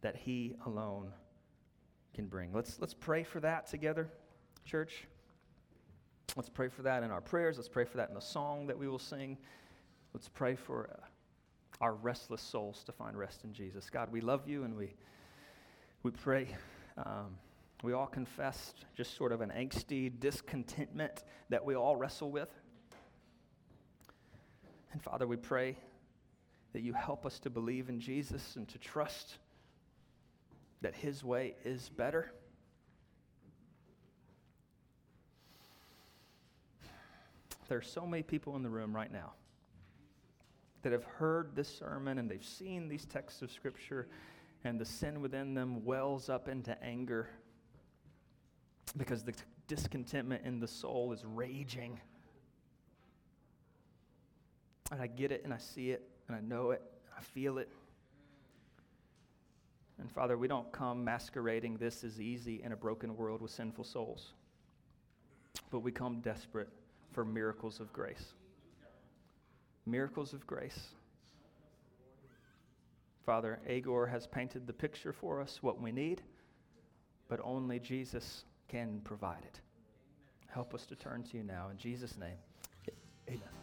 that 0.00 0.16
He 0.16 0.54
alone 0.66 1.12
can 2.14 2.26
bring. 2.26 2.52
Let's, 2.52 2.78
let's 2.80 2.94
pray 2.94 3.24
for 3.24 3.40
that 3.40 3.66
together, 3.66 4.08
church. 4.64 5.06
Let's 6.36 6.48
pray 6.48 6.68
for 6.68 6.82
that 6.82 7.02
in 7.02 7.10
our 7.10 7.20
prayers. 7.20 7.56
Let's 7.56 7.68
pray 7.68 7.84
for 7.84 7.98
that 7.98 8.08
in 8.08 8.14
the 8.14 8.20
song 8.20 8.66
that 8.66 8.78
we 8.78 8.88
will 8.88 8.98
sing. 8.98 9.36
Let's 10.12 10.28
pray 10.28 10.54
for 10.54 10.90
uh, 10.90 11.04
our 11.80 11.94
restless 11.94 12.40
souls 12.40 12.84
to 12.84 12.92
find 12.92 13.16
rest 13.16 13.44
in 13.44 13.52
Jesus. 13.52 13.90
God, 13.90 14.10
we 14.10 14.20
love 14.20 14.48
you 14.48 14.64
and 14.64 14.76
we, 14.76 14.94
we 16.02 16.10
pray. 16.10 16.48
Um, 16.96 17.36
we 17.84 17.92
all 17.92 18.06
confessed 18.06 18.86
just 18.96 19.16
sort 19.16 19.30
of 19.30 19.40
an 19.40 19.50
angsty 19.50 20.10
discontentment 20.18 21.22
that 21.50 21.64
we 21.64 21.74
all 21.74 21.96
wrestle 21.96 22.30
with. 22.30 22.48
And 24.92 25.02
Father, 25.02 25.26
we 25.26 25.36
pray 25.36 25.76
that 26.72 26.82
you 26.82 26.92
help 26.92 27.26
us 27.26 27.38
to 27.40 27.50
believe 27.50 27.88
in 27.88 28.00
Jesus 28.00 28.56
and 28.56 28.66
to 28.68 28.78
trust 28.78 29.38
that 30.80 30.94
his 30.94 31.22
way 31.22 31.54
is 31.64 31.90
better. 31.90 32.32
There 37.68 37.78
are 37.78 37.82
so 37.82 38.06
many 38.06 38.22
people 38.22 38.56
in 38.56 38.62
the 38.62 38.70
room 38.70 38.94
right 38.94 39.12
now 39.12 39.32
that 40.82 40.92
have 40.92 41.04
heard 41.04 41.56
this 41.56 41.68
sermon 41.68 42.18
and 42.18 42.30
they've 42.30 42.44
seen 42.44 42.88
these 42.88 43.04
texts 43.06 43.42
of 43.42 43.50
Scripture, 43.50 44.06
and 44.64 44.78
the 44.78 44.84
sin 44.84 45.20
within 45.20 45.54
them 45.54 45.84
wells 45.84 46.28
up 46.28 46.48
into 46.48 46.80
anger 46.82 47.28
because 48.96 49.22
the 49.22 49.34
discontentment 49.66 50.44
in 50.44 50.60
the 50.60 50.68
soul 50.68 51.12
is 51.12 51.24
raging. 51.24 52.00
And 54.92 55.00
I 55.00 55.06
get 55.06 55.32
it 55.32 55.42
and 55.44 55.52
I 55.52 55.58
see 55.58 55.90
it 55.90 56.08
and 56.28 56.36
I 56.36 56.40
know 56.40 56.70
it, 56.70 56.82
I 57.16 57.20
feel 57.22 57.58
it. 57.58 57.68
And 59.98 60.10
Father, 60.10 60.36
we 60.36 60.48
don't 60.48 60.70
come 60.72 61.04
masquerading 61.04 61.76
this 61.76 62.04
as 62.04 62.20
easy 62.20 62.62
in 62.62 62.72
a 62.72 62.76
broken 62.76 63.16
world 63.16 63.40
with 63.40 63.50
sinful 63.50 63.84
souls, 63.84 64.32
but 65.70 65.80
we 65.80 65.92
come 65.92 66.20
desperate 66.20 66.68
for 67.12 67.24
miracles 67.24 67.78
of 67.80 67.92
grace. 67.92 68.34
Miracles 69.86 70.32
of 70.32 70.46
grace. 70.46 70.88
Father, 73.24 73.60
Agur 73.68 74.06
has 74.06 74.26
painted 74.26 74.66
the 74.66 74.72
picture 74.72 75.12
for 75.12 75.40
us, 75.40 75.62
what 75.62 75.80
we 75.80 75.92
need, 75.92 76.22
but 77.28 77.40
only 77.42 77.78
Jesus 77.78 78.44
can 78.68 79.00
provide 79.04 79.44
it. 79.44 79.60
Help 80.48 80.74
us 80.74 80.86
to 80.86 80.96
turn 80.96 81.22
to 81.24 81.36
you 81.36 81.42
now. 81.42 81.68
In 81.70 81.76
Jesus' 81.76 82.16
name, 82.16 82.38
amen. 83.28 83.53